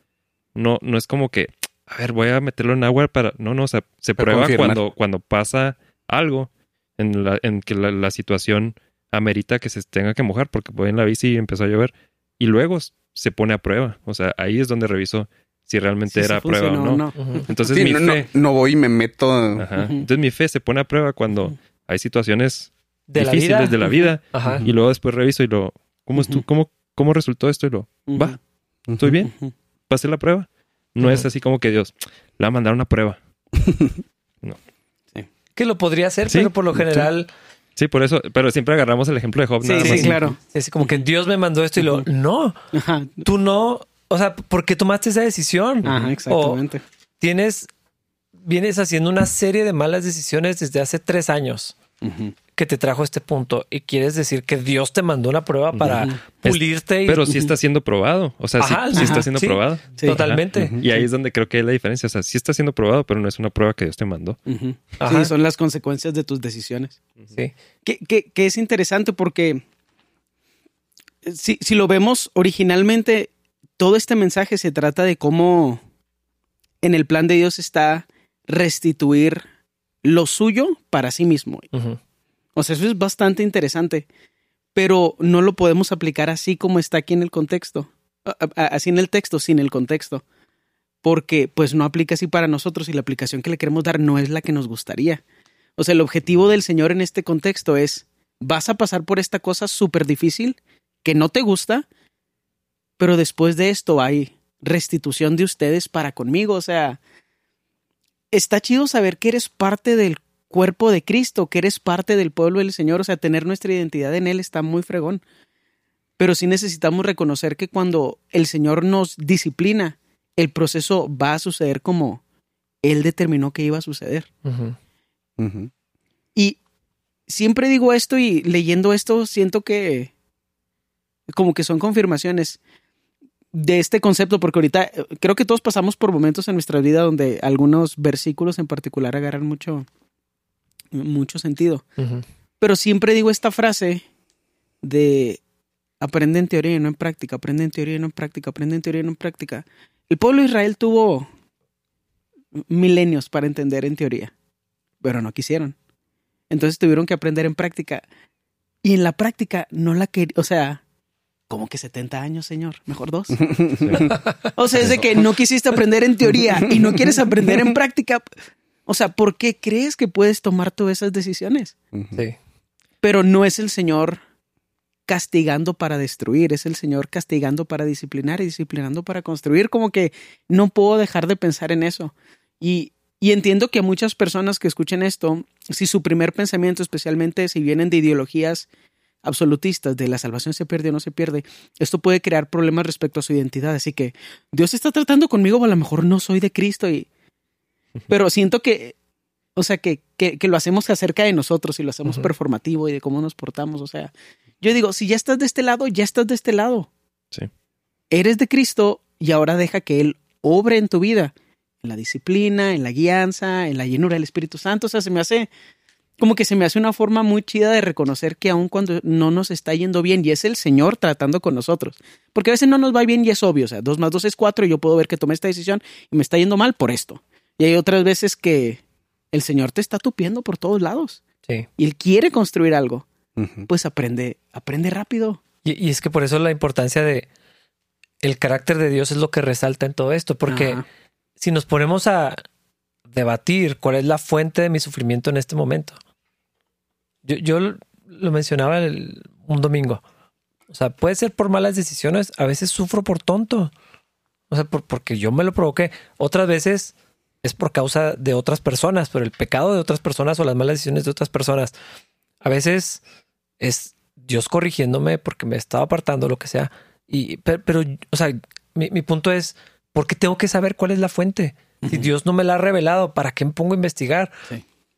[0.55, 1.47] No, no es como que,
[1.87, 3.33] a ver, voy a meterlo en agua para...
[3.39, 4.67] No, no, o sea, se Para prueba confirmar.
[4.75, 6.51] cuando, cuando pasa algo
[6.99, 8.75] en, la, en que la, la situación
[9.13, 11.95] amerita que se tenga que mojar, porque voy en la bici y empezó a llover.
[12.41, 12.79] Y luego
[13.15, 13.99] se pone a prueba.
[14.05, 15.29] O sea, ahí es donde reviso
[15.73, 17.09] si realmente Sí, era sí prueba o no.
[17.17, 17.45] Ujú.
[17.49, 18.29] Entonces Sí, mi no, no, fe...
[18.35, 19.33] no voy y me meto.
[19.33, 19.85] Ajá.
[19.89, 21.57] Entonces mi fe se pone a prueba cuando
[21.87, 22.73] hay situaciones
[23.07, 23.69] De la difíciles vida.
[23.71, 24.23] de la vida.
[24.33, 24.61] Ajá.
[24.65, 25.73] Y luego después reviso y lo,
[26.05, 27.67] ¿cómo, estu- cómo, cómo resultó esto?
[27.67, 28.39] Y lo, va,
[28.87, 29.33] estoy bien,
[29.89, 30.49] pasé la prueba.
[30.95, 31.95] No es así como que Dios,
[32.39, 33.19] le va a mandar una prueba.
[35.55, 37.27] Que lo podría hacer, Sí, pero por lo general
[37.75, 39.63] Sí, por eso, pero siempre agarramos el ejemplo de Job.
[39.63, 40.01] Sí, nada sí, más.
[40.03, 40.37] claro.
[40.55, 42.03] es como que Dios me mandó esto y lo...
[42.07, 43.07] No, Ajá.
[43.25, 43.81] tú no...
[44.13, 45.87] O sea, ¿por qué tomaste esa decisión?
[45.87, 46.81] Ajá, exactamente.
[47.19, 47.67] Tienes...
[48.45, 52.35] Vienes haciendo una serie de malas decisiones desde hace tres años Ujú.
[52.57, 55.73] que te trajo a este punto y quieres decir que Dios te mandó una prueba
[55.73, 56.17] para Ujú.
[56.41, 58.35] pulirte y Pero sí está siendo probado.
[58.39, 59.47] O sea, sí- Ajá, sí, ajá, está siendo sí.
[59.47, 59.79] probado.
[59.95, 60.07] Sí.
[60.09, 60.65] totalmente.
[60.65, 60.77] Ajá.
[60.83, 62.09] Y ahí es donde creo que hay la diferencia.
[62.09, 64.37] O sea, sí está siendo probado, pero no es una prueba que Dios te mandó.
[64.45, 64.75] Ujú.
[64.99, 65.21] Ajá.
[65.21, 67.01] Sí, son las consecuencias de tus decisiones.
[67.37, 67.53] Sí.
[67.85, 69.63] Que, que- que es interesante porque
[71.23, 73.31] eh, si, si lo vemos originalmente,
[73.83, 75.81] todo este mensaje se trata de cómo
[76.83, 78.07] en el plan de Dios está
[78.45, 79.43] restituir
[80.05, 81.61] lo suyo para sí mismo.
[82.55, 84.07] O sea, eso es bastante interesante
[84.73, 87.91] pero no lo podemos aplicar así como está aquí en el contexto.
[88.57, 90.25] Así en el texto, sin el contexto.
[91.03, 94.19] Porque pues no aplica así para nosotros y la aplicación que le queremos dar no
[94.19, 95.25] es la que nos gustaría.
[95.75, 98.07] O sea, el objetivo del Señor en este contexto es,
[98.41, 100.57] vas a pasar por esta cosa súper difícil
[101.03, 101.89] que no te gusta,
[103.03, 106.55] pero después de esto hay restitución de ustedes para conmigo.
[106.55, 107.01] O sea,
[108.31, 112.61] está chido saber que eres parte del cuerpo de Cristo, que eres parte del pueblo
[112.61, 115.21] del Señor, o sea, tener nuestra identidad en Él está muy fregón.
[116.17, 119.99] Pero sí necesitamos reconocer que cuando el Señor nos disciplina,
[120.37, 122.23] el proceso va a suceder como
[122.83, 124.33] Él determinó que iba a suceder.
[126.37, 126.59] Y
[127.27, 130.13] siempre digo esto y leyendo esto siento que
[131.35, 132.61] como que son confirmaciones
[133.53, 137.03] de este concepto, porque ahorita eh, creo que todos pasamos por momentos en nuestra vida
[137.03, 139.85] donde algunos versículos en particular agarran mucho,
[140.91, 141.85] mucho sentido.
[142.59, 144.03] Pero siempre digo esta frase
[144.81, 145.41] de
[146.01, 148.77] aprende en teoría y no en práctica, aprende en teoría y no en práctica, aprende
[148.77, 149.65] en teoría y no en práctica.
[150.09, 151.29] El pueblo de Israel tuvo
[152.69, 154.35] milenios para entender en teoría,
[155.01, 155.77] pero no quisieron.
[156.49, 158.03] Entonces tuvieron que aprender en práctica.
[158.83, 160.83] Y en la práctica no la querían, o sea,
[161.53, 163.29] como que 70 años, señor, mejor dos.
[164.55, 167.75] o sea, es de que no quisiste aprender en teoría y no quieres aprender en
[167.75, 168.23] práctica.
[168.87, 171.77] O sea, ¿por qué crees que puedes tomar todas esas decisiones?
[172.17, 172.37] Sí.
[173.03, 174.21] Pero no es el Señor
[175.05, 179.69] castigando para destruir, es el Señor castigando para disciplinar y disciplinando para construir.
[179.69, 180.11] Como que
[180.49, 182.15] no puedo dejar de pensar en eso.
[182.61, 187.47] Y, y entiendo que a muchas personas que escuchen esto, si su primer pensamiento, especialmente
[187.51, 188.71] si vienen de ideologías
[189.23, 191.45] absolutistas de la salvación se pierde o no se pierde,
[191.79, 193.75] esto puede crear problemas respecto a su identidad.
[193.75, 194.15] Así que
[194.51, 197.09] Dios está tratando conmigo, o a lo mejor no soy de Cristo y
[198.09, 198.97] pero siento que,
[199.55, 203.01] o sea, que, que, lo hacemos acerca de nosotros y lo hacemos performativo y de
[203.01, 203.81] cómo nos portamos.
[203.81, 204.13] O sea,
[204.61, 206.91] yo digo, si ya estás de este lado, ya estás de este lado.
[207.31, 207.51] Sí.
[208.11, 211.35] Eres de Cristo y ahora deja que Él obre en tu vida,
[211.83, 214.87] en la disciplina, en la guianza, en la llenura del Espíritu Santo.
[214.87, 215.51] O sea, se me hace
[216.19, 219.31] como que se me hace una forma muy chida de reconocer que aun cuando no
[219.31, 221.97] nos está yendo bien y es el Señor tratando con nosotros,
[222.33, 224.25] porque a veces no nos va bien y es obvio, o sea, dos más dos
[224.25, 226.75] es cuatro y yo puedo ver que tomé esta decisión y me está yendo mal
[226.75, 227.23] por esto.
[227.59, 228.81] Y hay otras veces que
[229.31, 231.23] el Señor te está tupiendo por todos lados.
[231.47, 231.69] Sí.
[231.77, 233.07] Y Él quiere construir algo.
[233.67, 235.43] Pues aprende, aprende rápido.
[235.65, 237.29] Y, es que por eso la importancia de
[238.21, 240.77] el carácter de Dios es lo que resalta en todo esto, porque
[241.35, 242.37] si nos ponemos a
[243.15, 245.95] debatir cuál es la fuente de mi sufrimiento en este momento,
[247.23, 247.61] yo, yo
[248.05, 250.03] lo mencionaba un domingo.
[250.69, 253.71] O sea, puede ser por malas decisiones, a veces sufro por tonto.
[254.49, 255.91] O sea, por, porque yo me lo provoqué.
[256.19, 256.95] Otras veces
[257.43, 260.75] es por causa de otras personas, por el pecado de otras personas o las malas
[260.75, 261.75] decisiones de otras personas.
[262.41, 263.03] A veces
[263.59, 266.71] es Dios corrigiéndome porque me estaba apartando, lo que sea.
[267.07, 268.29] Y, pero, o sea,
[268.75, 269.57] mi, punto es,
[269.93, 271.55] ¿por qué tengo que saber cuál es la fuente?
[271.89, 274.31] Si Dios no me la ha revelado, ¿para qué me pongo a investigar?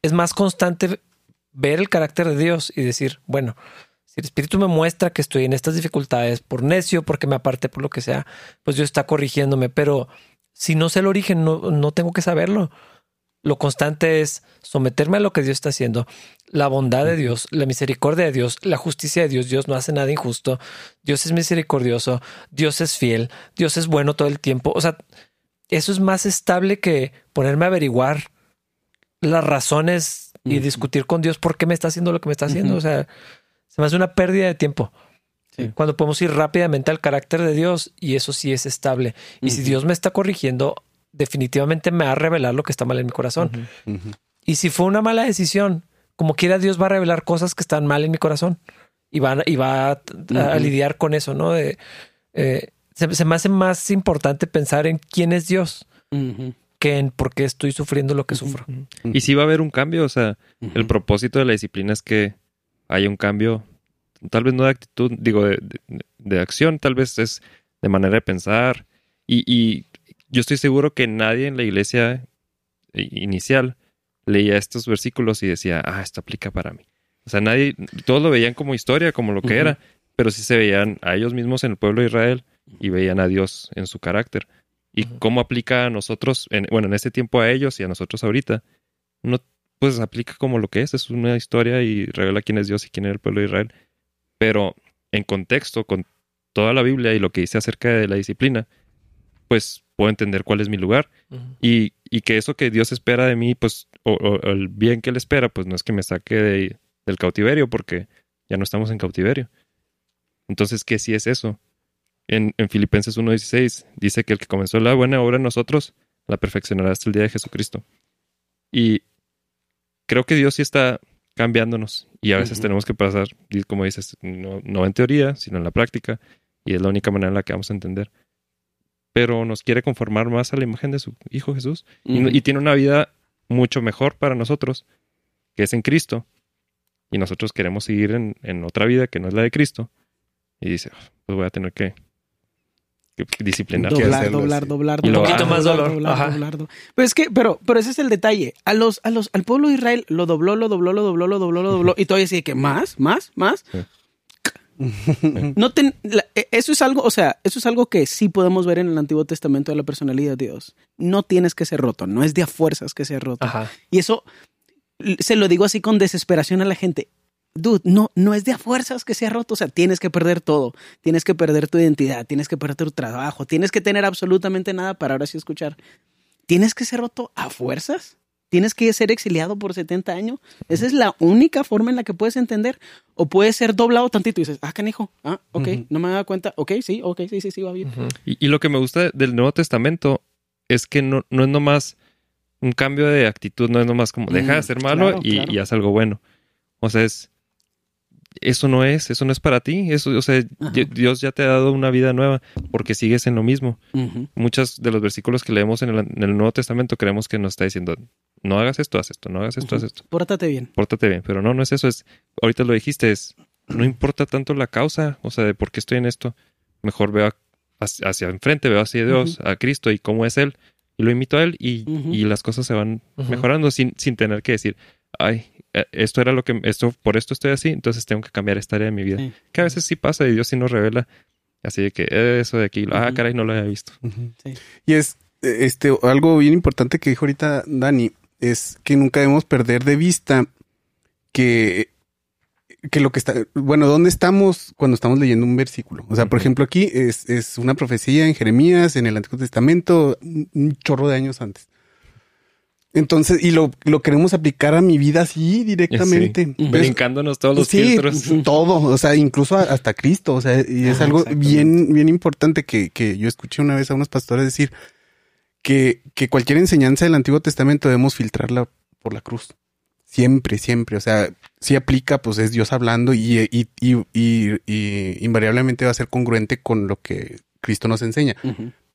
[0.02, 1.00] Es más constante
[1.52, 3.56] ver el carácter de Dios y decir, bueno,
[4.04, 7.68] si el Espíritu me muestra que estoy en estas dificultades por necio, porque me aparte
[7.68, 8.26] por lo que sea,
[8.62, 10.08] pues Dios está corrigiéndome, pero
[10.52, 12.70] si no sé el origen, no, no tengo que saberlo.
[13.42, 16.06] Lo constante es someterme a lo que Dios está haciendo,
[16.46, 19.50] la bondad de Dios, la misericordia de Dios, la justicia de Dios.
[19.50, 20.58] Dios no hace nada injusto.
[21.02, 22.22] Dios es misericordioso.
[22.50, 23.30] Dios es fiel.
[23.54, 24.72] Dios es bueno todo el tiempo.
[24.74, 24.96] O sea,
[25.68, 28.30] eso es más estable que ponerme a averiguar
[29.20, 32.46] las razones y discutir con Dios por qué me está haciendo lo que me está
[32.46, 32.76] haciendo.
[32.76, 33.06] O sea,
[33.68, 34.92] se me hace una pérdida de tiempo.
[35.74, 39.14] Cuando podemos ir rápidamente al carácter de Dios y eso sí es estable.
[39.40, 40.74] Y si Dios me está corrigiendo,
[41.12, 43.68] definitivamente me va a revelar lo que está mal en mi corazón.
[44.44, 45.84] Y si fue una mala decisión,
[46.16, 48.58] como quiera Dios va a revelar cosas que están mal en mi corazón
[49.10, 51.52] y va, y va a, lidiar con eso, ¿no?
[51.52, 51.78] De,
[52.32, 55.86] eh, se, me hace más importante pensar en quién es Dios
[56.78, 58.64] que en por qué estoy sufriendo lo que sufro.
[59.04, 62.02] Y si va a haber un cambio, o sea, el propósito de la disciplina es
[62.02, 62.34] que
[62.88, 63.64] haya un cambio
[64.30, 65.44] tal vez no de actitud, digo,
[66.18, 67.42] de, acción, tal vez es
[67.82, 68.86] de manera de pensar.
[69.26, 69.86] Y,
[70.28, 72.26] yo estoy seguro que nadie en la iglesia
[72.92, 73.76] inicial
[74.26, 76.82] leía estos versículos y decía, ah, esto aplica para mí.
[77.24, 79.78] O sea, nadie, todos lo veían como historia, como lo que era,
[80.16, 82.44] pero sí se veían a ellos mismos en el pueblo de Israel
[82.80, 84.46] y veían a Dios en su carácter.
[84.92, 88.62] Y cómo aplica a nosotros, bueno, en este tiempo a ellos y a nosotros ahorita,
[89.22, 89.38] no,
[89.78, 92.90] pues aplica como lo que es, es una historia y revela quién es Dios y
[92.90, 93.74] quién es el pueblo de Israel.
[94.38, 94.76] Pero
[95.10, 96.06] en contexto con
[96.52, 98.68] toda la Biblia y lo que dice acerca de la disciplina,
[99.48, 101.10] pues puedo entender cuál es mi lugar.
[101.60, 105.16] Y, y, que eso que Dios espera de mí, pues, o, el bien que Él
[105.16, 108.08] espera, pues no es que me saque del cautiverio, porque
[108.48, 109.48] ya no estamos en cautiverio,
[110.48, 111.58] Entonces, ¿qué sí es eso?
[112.26, 115.94] En, en Filipenses 1.16 dice que el que comenzó la buena obra en nosotros
[116.26, 117.84] la perfeccionará hasta el día de Jesucristo.
[118.72, 119.02] Y
[120.06, 121.00] creo que Dios sí está
[121.34, 123.28] cambiándonos y a veces tenemos que pasar,
[123.66, 126.20] como dices, no, no en teoría, sino en la práctica,
[126.64, 128.10] y es la única manera en la que vamos a entender.
[129.12, 132.74] Pero nos quiere conformar más a la imagen de su Hijo Jesús y, tiene una
[132.74, 133.12] vida
[133.48, 134.86] mucho mejor para nosotros,
[135.54, 136.26] que es en Cristo.
[137.10, 139.90] Y nosotros queremos seguir en, en otra vida que no es la de Cristo.
[140.60, 141.94] Y dice, "Ah, pues voy a tener que
[143.38, 143.92] disciplinar.
[143.92, 145.92] doblar, doblar, doblar, luego, poquito más doblar, dolor.
[145.94, 146.30] doblar, Ajá.
[146.30, 146.76] doblar, doblar.
[146.94, 148.54] Pero es que, pero, pero ese es el detalle.
[148.64, 151.38] A los, a los, al pueblo de Israel lo dobló, lo dobló, lo dobló, lo
[151.38, 153.64] dobló, lo dobló, y todavía sigue que más, más, más.
[153.70, 153.78] Sí.
[155.56, 158.66] No ten- la- e- eso es algo, o sea, eso es algo que sí podemos
[158.66, 160.74] ver en el Antiguo Testamento de la personalidad de Dios.
[160.98, 163.46] No tienes que ser roto, no es de a fuerzas que sea roto.
[163.46, 163.70] Ajá.
[163.92, 164.24] Y eso
[165.20, 167.08] se lo digo así con desesperación a la gente.
[167.54, 169.54] Dude, no, no es de a fuerzas que sea roto.
[169.54, 170.74] O sea, tienes que perder todo.
[171.00, 174.94] Tienes que perder tu identidad, tienes que perder tu trabajo, tienes que tener absolutamente nada
[174.94, 175.76] para ahora sí escuchar.
[176.46, 178.16] ¿Tienes que ser roto a fuerzas?
[178.50, 180.38] ¿Tienes que ser exiliado por 70 años?
[180.68, 182.78] Esa es la única forma en la que puedes entender.
[183.14, 186.52] O puedes ser doblado tantito y dices, ah, canijo, ah, ok, no me daba cuenta.
[186.56, 187.90] Ok, sí, ok, sí, sí, sí, va bien.
[188.26, 190.22] Y, y lo que me gusta del Nuevo Testamento
[190.68, 191.96] es que no, no es nomás
[192.60, 195.30] un cambio de actitud, no es nomás como deja de Mm, ser malo claro, y,
[195.36, 195.52] claro.
[195.52, 196.20] y haz algo bueno.
[196.80, 197.30] O sea, es
[198.40, 199.92] eso no es, eso no es para ti.
[199.92, 200.72] Eso, o sea, Ajá.
[200.92, 203.78] Dios ya te ha dado una vida nueva porque sigues en lo mismo.
[203.92, 204.28] Ujú.
[204.34, 207.52] Muchos de los versículos que leemos en el, en el Nuevo Testamento creemos que nos
[207.52, 207.96] está diciendo
[208.42, 210.70] no hagas esto, haz esto, no hagas esto, haz esto, Pórtate bien.
[210.74, 211.22] pórtate bien.
[211.26, 211.88] Pero no, no es eso.
[211.88, 212.04] Es
[212.42, 213.34] ahorita lo dijiste, es
[213.68, 216.34] no importa tanto la causa, o sea, de por qué estoy en esto.
[216.82, 217.36] Mejor veo a-
[217.80, 220.56] hacia, hacia enfrente, veo hacia Dios, a Cristo y cómo es Él.
[220.98, 224.42] Y lo imito a Él y, y las cosas se van mejorando sin, sin tener
[224.42, 224.76] que decir,
[225.18, 228.58] ay, eh, esto era lo que, esto, por esto estoy así, entonces tengo que cambiar
[228.58, 229.18] esta área de mi vida.
[229.18, 229.32] Sí.
[229.52, 231.06] Que a veces sí pasa y Dios sí nos revela.
[231.62, 232.06] Así de que
[232.40, 233.14] eso de aquí, ah, Ujú.
[233.14, 233.92] caray, no lo había visto.
[234.42, 234.54] Sí.
[234.86, 239.44] Y es eh, este algo bien importante que dijo ahorita Dani, es que nunca debemos
[239.46, 240.46] perder de vista
[241.32, 241.88] que,
[242.90, 246.04] que lo que está, bueno, ¿dónde estamos cuando estamos leyendo un versículo?
[246.10, 250.18] O sea, por ejemplo, aquí es, es una profecía en Jeremías, en el Antiguo Testamento,
[250.22, 251.68] un chorro de años antes.
[252.96, 256.54] Entonces, y lo, lo queremos aplicar a mi vida así directamente.
[256.56, 256.70] ¿Ves?
[256.70, 258.22] Brincándonos todos los sí, filtros.
[258.44, 262.90] todo, o sea, incluso hasta Cristo, o sea, y es algo bien, bien importante que,
[262.90, 264.70] que yo escuché una vez a unos pastores decir
[265.62, 268.68] que, que cualquier enseñanza del Antiguo Testamento debemos filtrarla
[269.02, 269.48] por la cruz.
[270.04, 271.30] Siempre, siempre, o sea,
[271.60, 276.06] si aplica, pues es Dios hablando y, y, y, y- y invariablemente va a ser
[276.08, 278.36] congruente con lo que Cristo nos enseña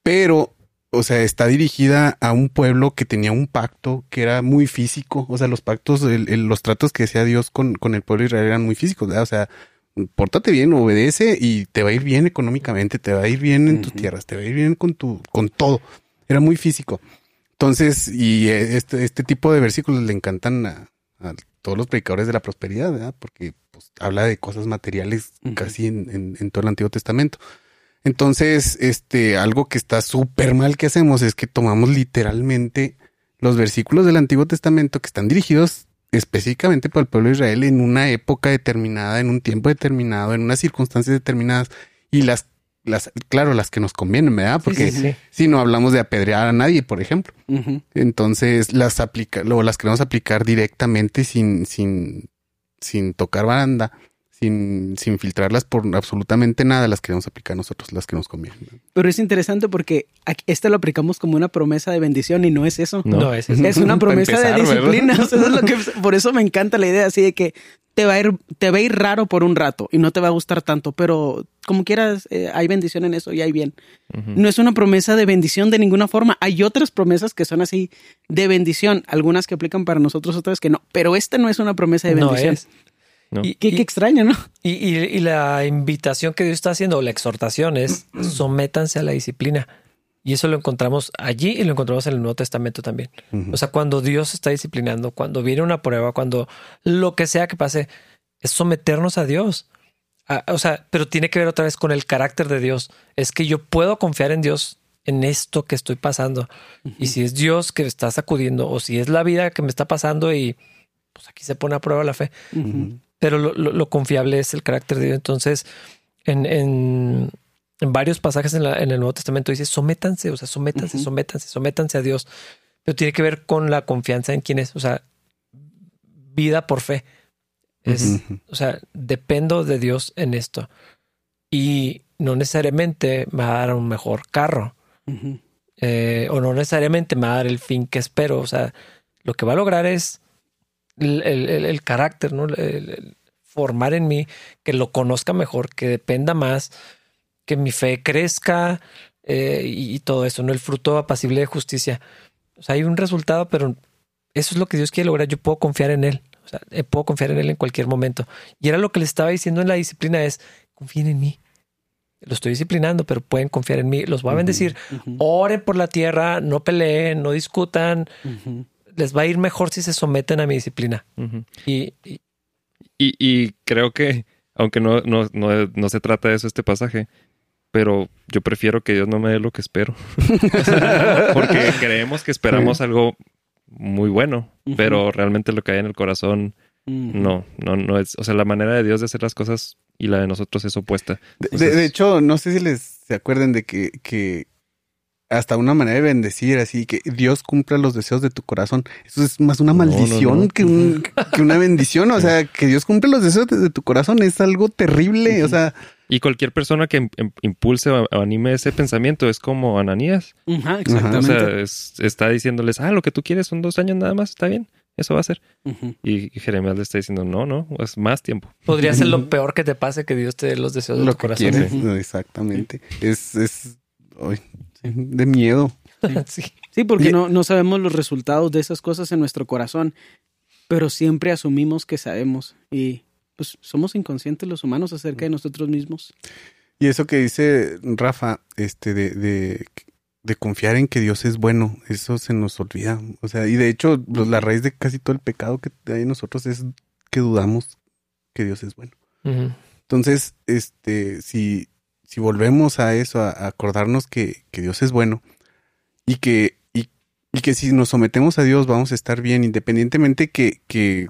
[0.03, 0.53] pero,
[0.91, 5.25] o sea, está dirigida a un pueblo que tenía un pacto que era muy físico.
[5.29, 8.23] O sea, los pactos, el- el- los tratos que hacía Dios con, con el pueblo
[8.23, 9.07] de Israel eran muy físicos.
[9.07, 9.23] ¿verdad?
[9.23, 9.49] O sea,
[10.15, 13.67] pórtate bien, obedece y te va a ir bien económicamente, te va a ir bien
[13.67, 15.81] en tus tierras, te va a ir bien con tu, con todo.
[16.27, 17.01] Era muy físico.
[17.53, 22.25] Entonces, y eh, este, este tipo de versículos le encantan a, a todos los predicadores
[22.27, 23.13] de la prosperidad, ¿verdad?
[23.19, 27.37] Porque pues, habla de cosas materiales casi en, en- en todo el Antiguo Testamento.
[28.03, 32.97] Entonces, este, algo que está súper mal que hacemos es que tomamos literalmente
[33.39, 37.81] los versículos del Antiguo Testamento que están dirigidos específicamente para el pueblo de Israel en
[37.81, 41.69] una época determinada, en un tiempo determinado, en unas circunstancias determinadas
[42.09, 42.47] y las,
[42.83, 44.61] las, claro, las que nos convienen, ¿verdad?
[44.63, 45.15] Porque sí, sí.
[45.29, 47.33] si no hablamos de apedrear a nadie, por ejemplo.
[47.93, 52.29] Entonces las aplica, luego las queremos aplicar directamente sin, sin,
[52.79, 53.91] sin tocar banda,
[54.39, 58.59] sin, sin filtrarlas por absolutamente nada, las queremos aplicar nosotros, las que nos convienen.
[58.93, 62.65] Pero es interesante porque aquí- este lo aplicamos como una promesa de bendición y no
[62.65, 63.01] es eso.
[63.05, 63.19] No.
[63.19, 63.63] No, es eso.
[63.65, 65.13] Es una promesa empezar, de disciplina.
[65.21, 67.53] O sea, eso es lo que, por eso me encanta la idea así de que
[67.95, 70.21] te va a ir, te va a ir raro por un rato y no te
[70.21, 73.73] va a gustar tanto, pero como quieras, eh, hay bendición en eso y hay bien.
[74.25, 76.37] No es una promesa de bendición de ninguna forma.
[76.39, 77.91] Hay otras promesas que son así
[78.29, 80.81] de bendición, algunas que aplican para nosotros, otras que no.
[80.93, 82.53] Pero esta no es una promesa de No bendición.
[82.53, 82.67] es.
[83.31, 83.41] No.
[83.43, 84.33] Y, Qué, y- extraño, ¿no?
[84.63, 89.03] y- y- y la invitación que Dios está haciendo, o la exhortación es sométanse a
[89.03, 89.67] la disciplina.
[90.23, 93.09] Y eso lo encontramos allí y lo encontramos en el Nuevo Testamento también.
[93.53, 96.47] O sea, cuando Dios está disciplinando, cuando viene una prueba, cuando
[96.83, 97.87] lo que sea que pase,
[98.41, 99.69] es someternos a Dios.
[100.27, 102.91] A- o sea, pero tiene que ver otra vez con el carácter de Dios.
[103.15, 106.49] Es que yo puedo confiar en Dios en esto que estoy pasando.
[106.99, 109.69] Y si es Dios que me está sacudiendo o si es la vida que me
[109.69, 110.57] está pasando y
[111.13, 112.29] pues aquí se pone a prueba la fe.
[113.19, 115.15] Pero lo, lo- lo confiable es el carácter de Dios.
[115.17, 115.65] Entonces,
[116.25, 117.29] en, en-
[117.81, 121.47] en varios pasajes en, la- en el Nuevo Testamento dice, sométanse, o sea, sométanse, sométanse,
[121.47, 122.27] sométanse a Dios.
[122.83, 125.01] Pero tiene que ver con la confianza en quién es, o sea,
[126.33, 127.03] vida por fe.
[127.83, 128.21] Es.
[128.49, 130.69] O sea, dependo de Dios en esto.
[131.51, 134.75] y no necesariamente me va a dar un mejor carro
[135.77, 138.39] eh, o no necesariamente me va a dar el fin que espero.
[138.39, 138.73] O sea,
[139.23, 140.19] lo que va a lograr es
[140.99, 142.45] el, el- el- el carácter, ¿no?
[142.45, 144.27] El- formar en mí,
[144.63, 146.71] que lo conozca mejor, que dependa más,
[147.45, 148.79] que mi fe crezca
[149.23, 150.53] eh, y, y todo eso, ¿no?
[150.53, 151.99] El fruto apacible de justicia.
[152.55, 153.75] O sea, hay un resultado, pero
[154.35, 155.27] eso es lo que Dios quiere lograr.
[155.27, 156.21] Yo puedo confiar en Él.
[156.45, 158.27] O sea, eh, puedo confiar en Él en cualquier momento.
[158.61, 160.39] Y era lo que les estaba diciendo en la disciplina es,
[160.75, 161.39] confíen en mí.
[162.21, 164.05] Lo estoy disciplinando, pero pueden confiar en mí.
[164.05, 164.75] Los voy a bendecir.
[164.91, 165.15] Ujú.
[165.19, 168.07] Oren por la tierra, no peleen, no discutan.
[168.99, 171.05] Les va a ir mejor si se someten a mi disciplina.
[171.65, 172.21] Y, y-
[173.01, 174.25] Y, y creo que,
[174.55, 177.07] aunque no, no, no, no se trata de eso este pasaje,
[177.71, 179.95] pero yo prefiero que Dios no me dé lo que espero.
[181.33, 183.15] Porque creemos que esperamos algo
[183.67, 188.15] muy bueno, pero realmente lo que hay en el corazón no, no, no es.
[188.17, 190.75] O sea, la manera de Dios de hacer las cosas y la de nosotros es
[190.75, 191.19] opuesta.
[191.39, 194.47] De- de hecho, no sé si les se acuerden de que, que
[195.29, 198.83] hasta una manera de bendecir, así que Dios cumpla los deseos de tu corazón.
[199.05, 200.47] Eso es más una No, no, maldición no.
[200.47, 201.03] Que, un-
[201.33, 202.09] que una bendición.
[202.11, 205.43] O sea, que Dios cumpla los deseos de, de tu corazón es algo terrible.
[205.43, 205.73] O sea,
[206.07, 210.33] Y cualquier persona que im- im- impulse o anime ese pensamiento es como Ananías.
[210.47, 211.27] Ajá, O exactamente.
[211.27, 214.47] sea, es- está diciéndoles, ah, lo que tú quieres son dos años nada más, está
[214.47, 214.67] bien,
[214.97, 215.39] eso va a ser.
[216.01, 218.51] Y, y Jeremías le está diciendo, no, no, es más tiempo.
[218.65, 221.11] podría ser lo peor que te pase que Dios te dé los deseos de lo
[221.11, 221.51] tu que corazón.
[221.51, 221.71] quieres.
[221.99, 222.81] Exactamente.
[223.01, 223.77] Es, es
[224.83, 225.71] de miedo.
[226.27, 226.43] Sí.
[226.71, 229.95] Sí, porque no, no sabemos los resultados de esas cosas en nuestro corazón,
[230.69, 233.03] pero siempre asumimos que sabemos y
[233.35, 236.13] pues somos inconscientes los humanos acerca de nosotros mismos.
[236.77, 239.65] Y eso que dice Rafa, este, de, de,
[240.23, 243.01] de confiar en que Dios es bueno, eso se nos olvida.
[243.21, 246.01] O sea, y de hecho, pues, la raíz de casi todo el pecado que hay
[246.01, 246.65] en nosotros es
[247.09, 247.77] que dudamos
[248.33, 248.91] que Dios es bueno.
[249.23, 251.68] Entonces, este, si,
[252.09, 255.21] si volvemos a eso, a, acordarnos que, Dios es bueno
[256.07, 260.59] y que, y que si nos sometemos a Dios vamos a estar bien, independientemente que,
[260.65, 261.07] que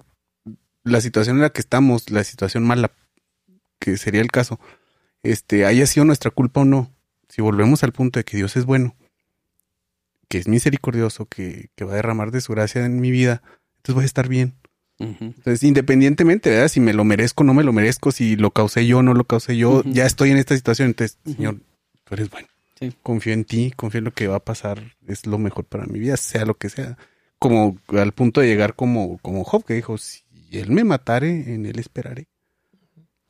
[0.84, 2.91] la situación en la que estamos, la situación mala,
[3.80, 4.60] que sería el caso,
[5.24, 6.91] este, haya sido nuestra culpa o no.
[7.30, 8.97] Si volvemos al punto de que Dios es bueno,
[10.28, 13.41] que es misericordioso, que, que va a derramar de su gracia en mi vida,
[13.78, 14.59] entonces voy a estar bien.
[15.00, 16.68] Entonces, independientemente, ¿verdad?
[16.68, 19.14] Si me lo merezco o no me lo merezco, si lo causé yo o no
[19.14, 20.89] lo causé yo, ya estoy en esta situación.
[20.89, 21.18] Entonces.
[21.26, 21.60] Señor,
[22.04, 22.47] tú eres bueno.
[22.78, 22.91] Sí.
[23.02, 26.00] Confío en ti, confío en lo que va a pasar, es lo mejor para mi
[26.00, 26.97] vida, sea lo que sea.
[27.38, 31.66] Como al punto de llegar como, como Job, que dijo, si él me matare, en
[31.66, 32.28] él esperaré.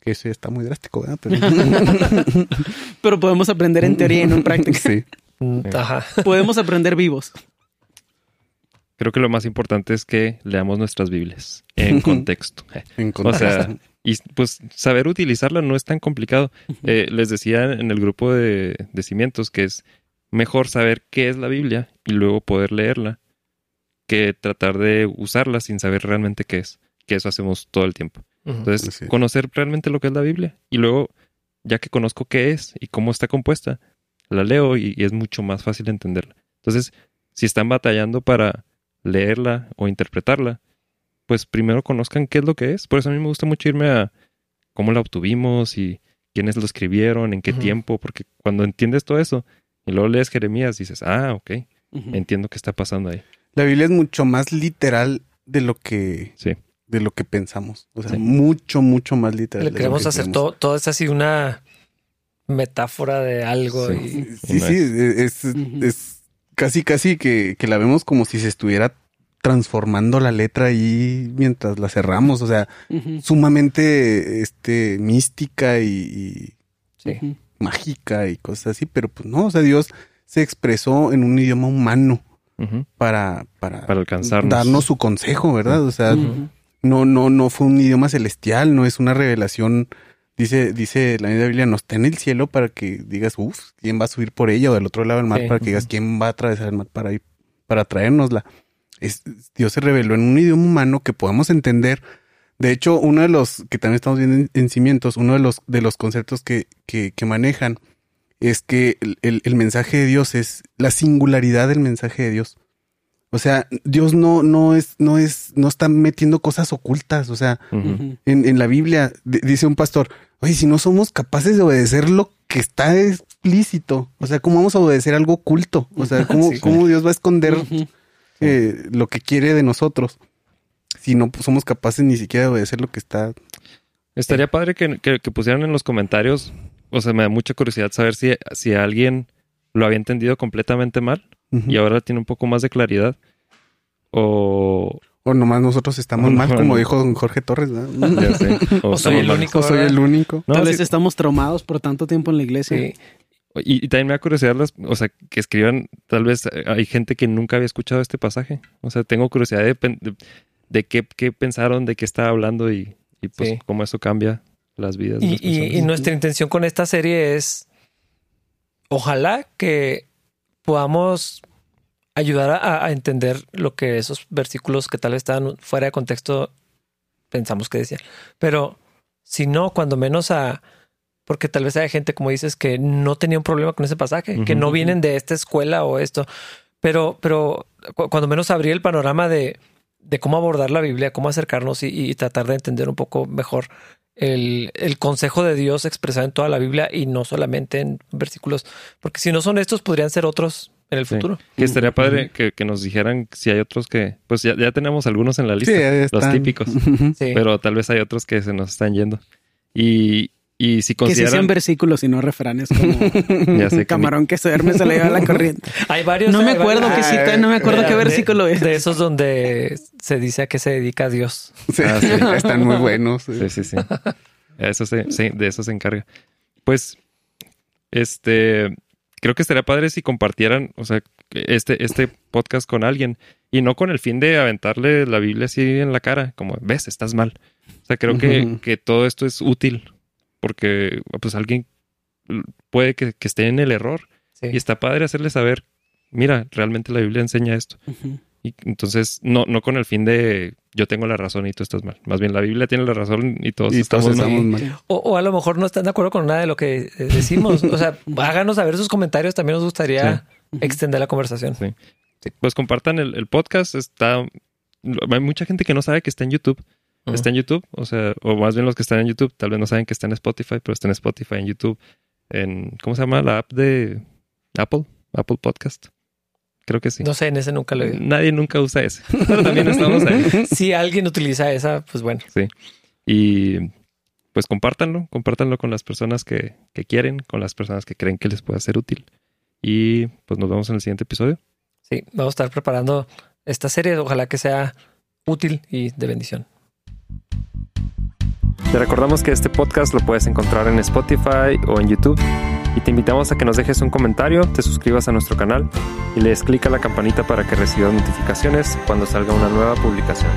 [0.01, 1.19] Que eso ya está muy drástico, ¿verdad?
[1.21, 1.35] Pero...
[3.01, 4.79] Pero podemos aprender en teoría y no en práctica.
[4.79, 5.03] sí.
[5.73, 6.05] Ajá.
[6.23, 7.31] Podemos aprender vivos.
[8.99, 12.65] Creo que lo más importante es que leamos nuestras Biblias en contexto.
[12.97, 13.63] En O contraste.
[13.63, 16.51] sea, y pues saber utilizarla no es tan complicado.
[16.83, 19.85] Eh, les decía en el grupo de, de cimientos que es
[20.31, 23.21] mejor saber qué es la Biblia y luego poder leerla
[24.05, 26.81] que tratar de usarla sin saber realmente qué es.
[27.07, 28.25] Que eso hacemos todo el tiempo.
[28.43, 31.09] Entonces, conocer realmente lo que es la Biblia y luego,
[31.63, 33.79] ya que conozco qué es y cómo está compuesta,
[34.29, 36.35] la leo y, y es mucho más fácil entenderla.
[36.57, 36.91] Entonces,
[37.33, 38.65] si están batallando para
[39.09, 40.61] leerla o interpretarla,
[41.25, 42.87] pues primero conozcan qué es lo que es.
[42.87, 44.11] Por eso a mí me gusta mucho irme a
[44.73, 45.99] cómo la obtuvimos y
[46.33, 49.45] quiénes lo escribieron, en qué tiempo, porque cuando entiendes todo eso
[49.85, 51.51] y luego lees Jeremías, dices, ah, ok,
[52.13, 53.21] entiendo qué está pasando ahí.
[53.55, 56.53] La Biblia es mucho más literal de lo que, Sí.
[56.87, 57.89] de lo que pensamos.
[57.93, 58.17] O sea, Sí.
[58.17, 59.65] mucho, mucho más literal.
[59.65, 61.63] Le queremos que hacer todo, todo es así una
[62.47, 63.87] metáfora de algo.
[63.89, 64.27] Sí.
[64.47, 64.75] y- Sí,
[65.17, 65.45] es.
[65.45, 66.18] es
[66.59, 68.93] casi, casi que, que la vemos como si se estuviera
[69.41, 72.41] transformando la letra ahí mientras la cerramos.
[72.41, 72.67] O sea,
[73.21, 76.53] sumamente este, mística y, y
[76.97, 77.11] sí.
[77.21, 77.35] Ujú.
[77.59, 78.85] mágica y cosas así.
[78.85, 79.87] Pero pues no, o sea, Dios
[80.25, 82.21] se expresó en un idioma humano
[82.97, 84.49] para, para, Para alcanzarnos.
[84.51, 85.81] darnos su consejo, ¿verdad?
[85.83, 86.15] O sea,
[86.81, 89.87] no, no, no fue un idioma celestial, no es una revelación.
[90.39, 94.05] Dice, dice la Biblia, no está en el cielo para que digas, uff, ¿quién va
[94.05, 94.71] a subir por ella?
[94.71, 95.47] O del otro lado del mar Sí.
[95.47, 97.21] para que digas, ¿quién va a atravesar el mar para ir,
[97.67, 98.45] para traérnosla?
[99.01, 99.21] Es,
[99.55, 102.01] Dios se reveló en un idioma humano que podamos entender.
[102.57, 105.61] De hecho, uno de los que también estamos viendo en, en cimientos, uno de los,
[105.67, 107.77] de los conceptos que, que, que manejan
[108.39, 112.57] es que el, el- el mensaje de Dios es la singularidad del mensaje de Dios.
[113.31, 117.29] O sea, Dios no, no es, no es, no está metiendo cosas ocultas.
[117.29, 120.09] O sea, en, en la Biblia di- dice un pastor,
[120.39, 124.75] oye, si no somos capaces de obedecer lo que está explícito, o sea, ¿cómo vamos
[124.75, 125.87] a obedecer algo oculto?
[125.95, 126.59] O sea, ¿cómo, Sí.
[126.59, 127.55] cómo Dios va a esconder
[128.39, 130.17] eh, lo que quiere de nosotros?
[130.99, 133.33] Si no pues, somos capaces ni siquiera de obedecer lo que está.
[134.15, 136.51] Estaría padre que, que- que pusieran en los comentarios
[136.91, 139.27] o sea, me da mucha curiosidad saber si, si alguien
[139.73, 143.15] lo había entendido completamente mal Y ahora tiene un poco más de claridad.
[144.11, 146.77] O, O nomás nosotros estamos mal, no, como no.
[146.77, 149.37] dijo don Jorge Torres, ya sé, o O soy el mal.
[149.37, 149.59] único.
[149.59, 150.43] O soy el único.
[150.47, 152.77] No, Tal sí, vez estamos traumados por tanto tiempo en la iglesia.
[152.77, 152.93] Sí.
[153.65, 156.85] Y, y también me da curiosidad, las, o sea, que escriban, tal vez eh, hay
[156.85, 158.61] gente que nunca había escuchado este pasaje.
[158.81, 160.15] O sea, tengo curiosidad de, de,
[160.69, 163.59] de qué, qué pensaron, de qué estaba hablando y, y pues Sí.
[163.65, 164.43] cómo eso cambia
[164.77, 165.19] las vidas.
[165.19, 165.73] de Y, las y- personas.
[165.73, 167.67] y nuestra intención con esta serie es,
[168.87, 170.05] ojalá que
[170.69, 171.41] podamos
[172.13, 176.51] ayudar a, a entender lo que esos versículos que tal vez estaban fuera de contexto
[177.29, 178.01] pensamos que decían.
[178.37, 178.77] Pero
[179.23, 180.61] si no, cuando menos a...
[181.25, 184.43] Porque tal vez haya gente, como dices, que no tenía un problema con ese pasaje,
[184.45, 186.25] que no vienen de esta escuela o esto.
[186.79, 187.65] Pero, pero
[187.95, 189.57] cu- cuando menos abrir el panorama de,
[189.99, 193.65] de cómo abordar la Biblia, cómo acercarnos y, y tratar de entender un poco mejor
[194.19, 198.65] el, el consejo de Dios expresado en toda la Biblia y no solamente en versículos,
[198.99, 201.15] porque si no son estos, podrían ser otros en el Sí.
[201.15, 201.37] futuro.
[201.55, 205.07] Que estaría padre que, que nos dijeran si hay otros que, pues ya, ya tenemos
[205.07, 206.67] algunos en la lista, Sí, ahí los típicos.
[207.17, 207.31] Sí.
[207.33, 209.19] pero tal vez hay otros que se nos están yendo.
[209.73, 211.47] Y, y si Que sí sean consideran...
[211.47, 212.91] versículos y no refranes como
[213.57, 215.71] ya sé que camarón que se duerme se le lleva la corriente.
[215.87, 216.31] hay varios.
[216.33, 218.59] No me acuerdo varios- qué cita, no me acuerdo de- qué de- versículo es.
[218.59, 221.53] De esos donde se dice a qué se dedica Dios.
[221.73, 222.07] Sí, Ah, sí.
[222.35, 223.23] Están muy buenos.
[223.23, 223.49] sí.
[223.49, 223.77] Sí, sí.
[224.57, 226.05] Eso se, sí, de eso se encarga.
[226.65, 226.97] Pues,
[227.91, 228.75] este,
[229.21, 231.01] creo que estaría padre si compartieran, o sea,
[231.31, 233.17] este, este podcast con alguien
[233.51, 236.87] y no con el fin de aventarle la Biblia así en la cara, como, ves,
[236.87, 237.33] estás mal.
[237.83, 239.91] O sea, creo que, que todo esto es útil
[240.39, 241.65] porque, pues, alguien
[242.69, 244.01] puede que, que esté en el error
[244.33, 244.47] Sí.
[244.53, 245.65] y está padre hacerle saber,
[246.11, 247.77] mira, realmente la Biblia enseña esto.
[248.41, 251.83] Y entonces, no, no con el fin de yo tengo la razón y tú estás
[251.83, 251.99] mal.
[252.05, 254.27] Más bien, la Biblia tiene la razón y todos Y estamos todos mal.
[254.29, 254.79] estamos mal.
[254.87, 257.03] O, o a lo mejor no están de acuerdo con nada de lo que eh,
[257.03, 257.63] decimos.
[257.65, 259.35] O sea, háganos saber sus comentarios.
[259.35, 260.25] También nos gustaría
[260.61, 261.55] extender la conversación.
[261.55, 261.73] Sí.
[262.39, 263.75] Pues compartan el, el podcast.
[263.75, 264.25] Está.
[265.11, 266.63] Hay mucha gente que no sabe que está en YouTube.
[267.13, 267.65] Está en YouTube.
[267.71, 269.93] O sea, o más bien los que están en YouTube, tal vez no saben que
[269.93, 271.77] está en Spotify, pero está en Spotify, en YouTube,
[272.29, 272.77] en.
[272.81, 274.01] ¿Cómo se llama la app de
[274.57, 274.85] Apple?
[275.13, 275.87] Apple Podcast.
[276.65, 277.03] Creo que sí.
[277.03, 277.99] No sé, en ese nunca lo he.
[277.99, 279.01] Nadie nunca usa ese.
[279.27, 280.45] Pero también estamos ahí.
[280.45, 282.21] Si alguien utiliza esa, pues bueno.
[283.05, 283.57] Y
[284.33, 288.27] pues compártanlo, compártanlo con las personas que, que quieren, con las personas que creen que
[288.27, 289.05] les pueda ser útil.
[289.61, 291.39] Y pues nos vemos en el siguiente episodio.
[291.81, 293.07] Sí, vamos a estar preparando
[293.45, 293.97] esta serie.
[293.97, 294.75] Ojalá que sea
[295.25, 296.45] útil y de bendición.
[298.71, 302.19] Te recordamos que este podcast lo puedes encontrar en Spotify o en YouTube.
[302.75, 305.67] Y te invitamos a que nos dejes un comentario, te suscribas a nuestro canal
[306.15, 309.73] y le des clic a la campanita para que recibas notificaciones cuando salga una nueva
[309.73, 310.31] publicación.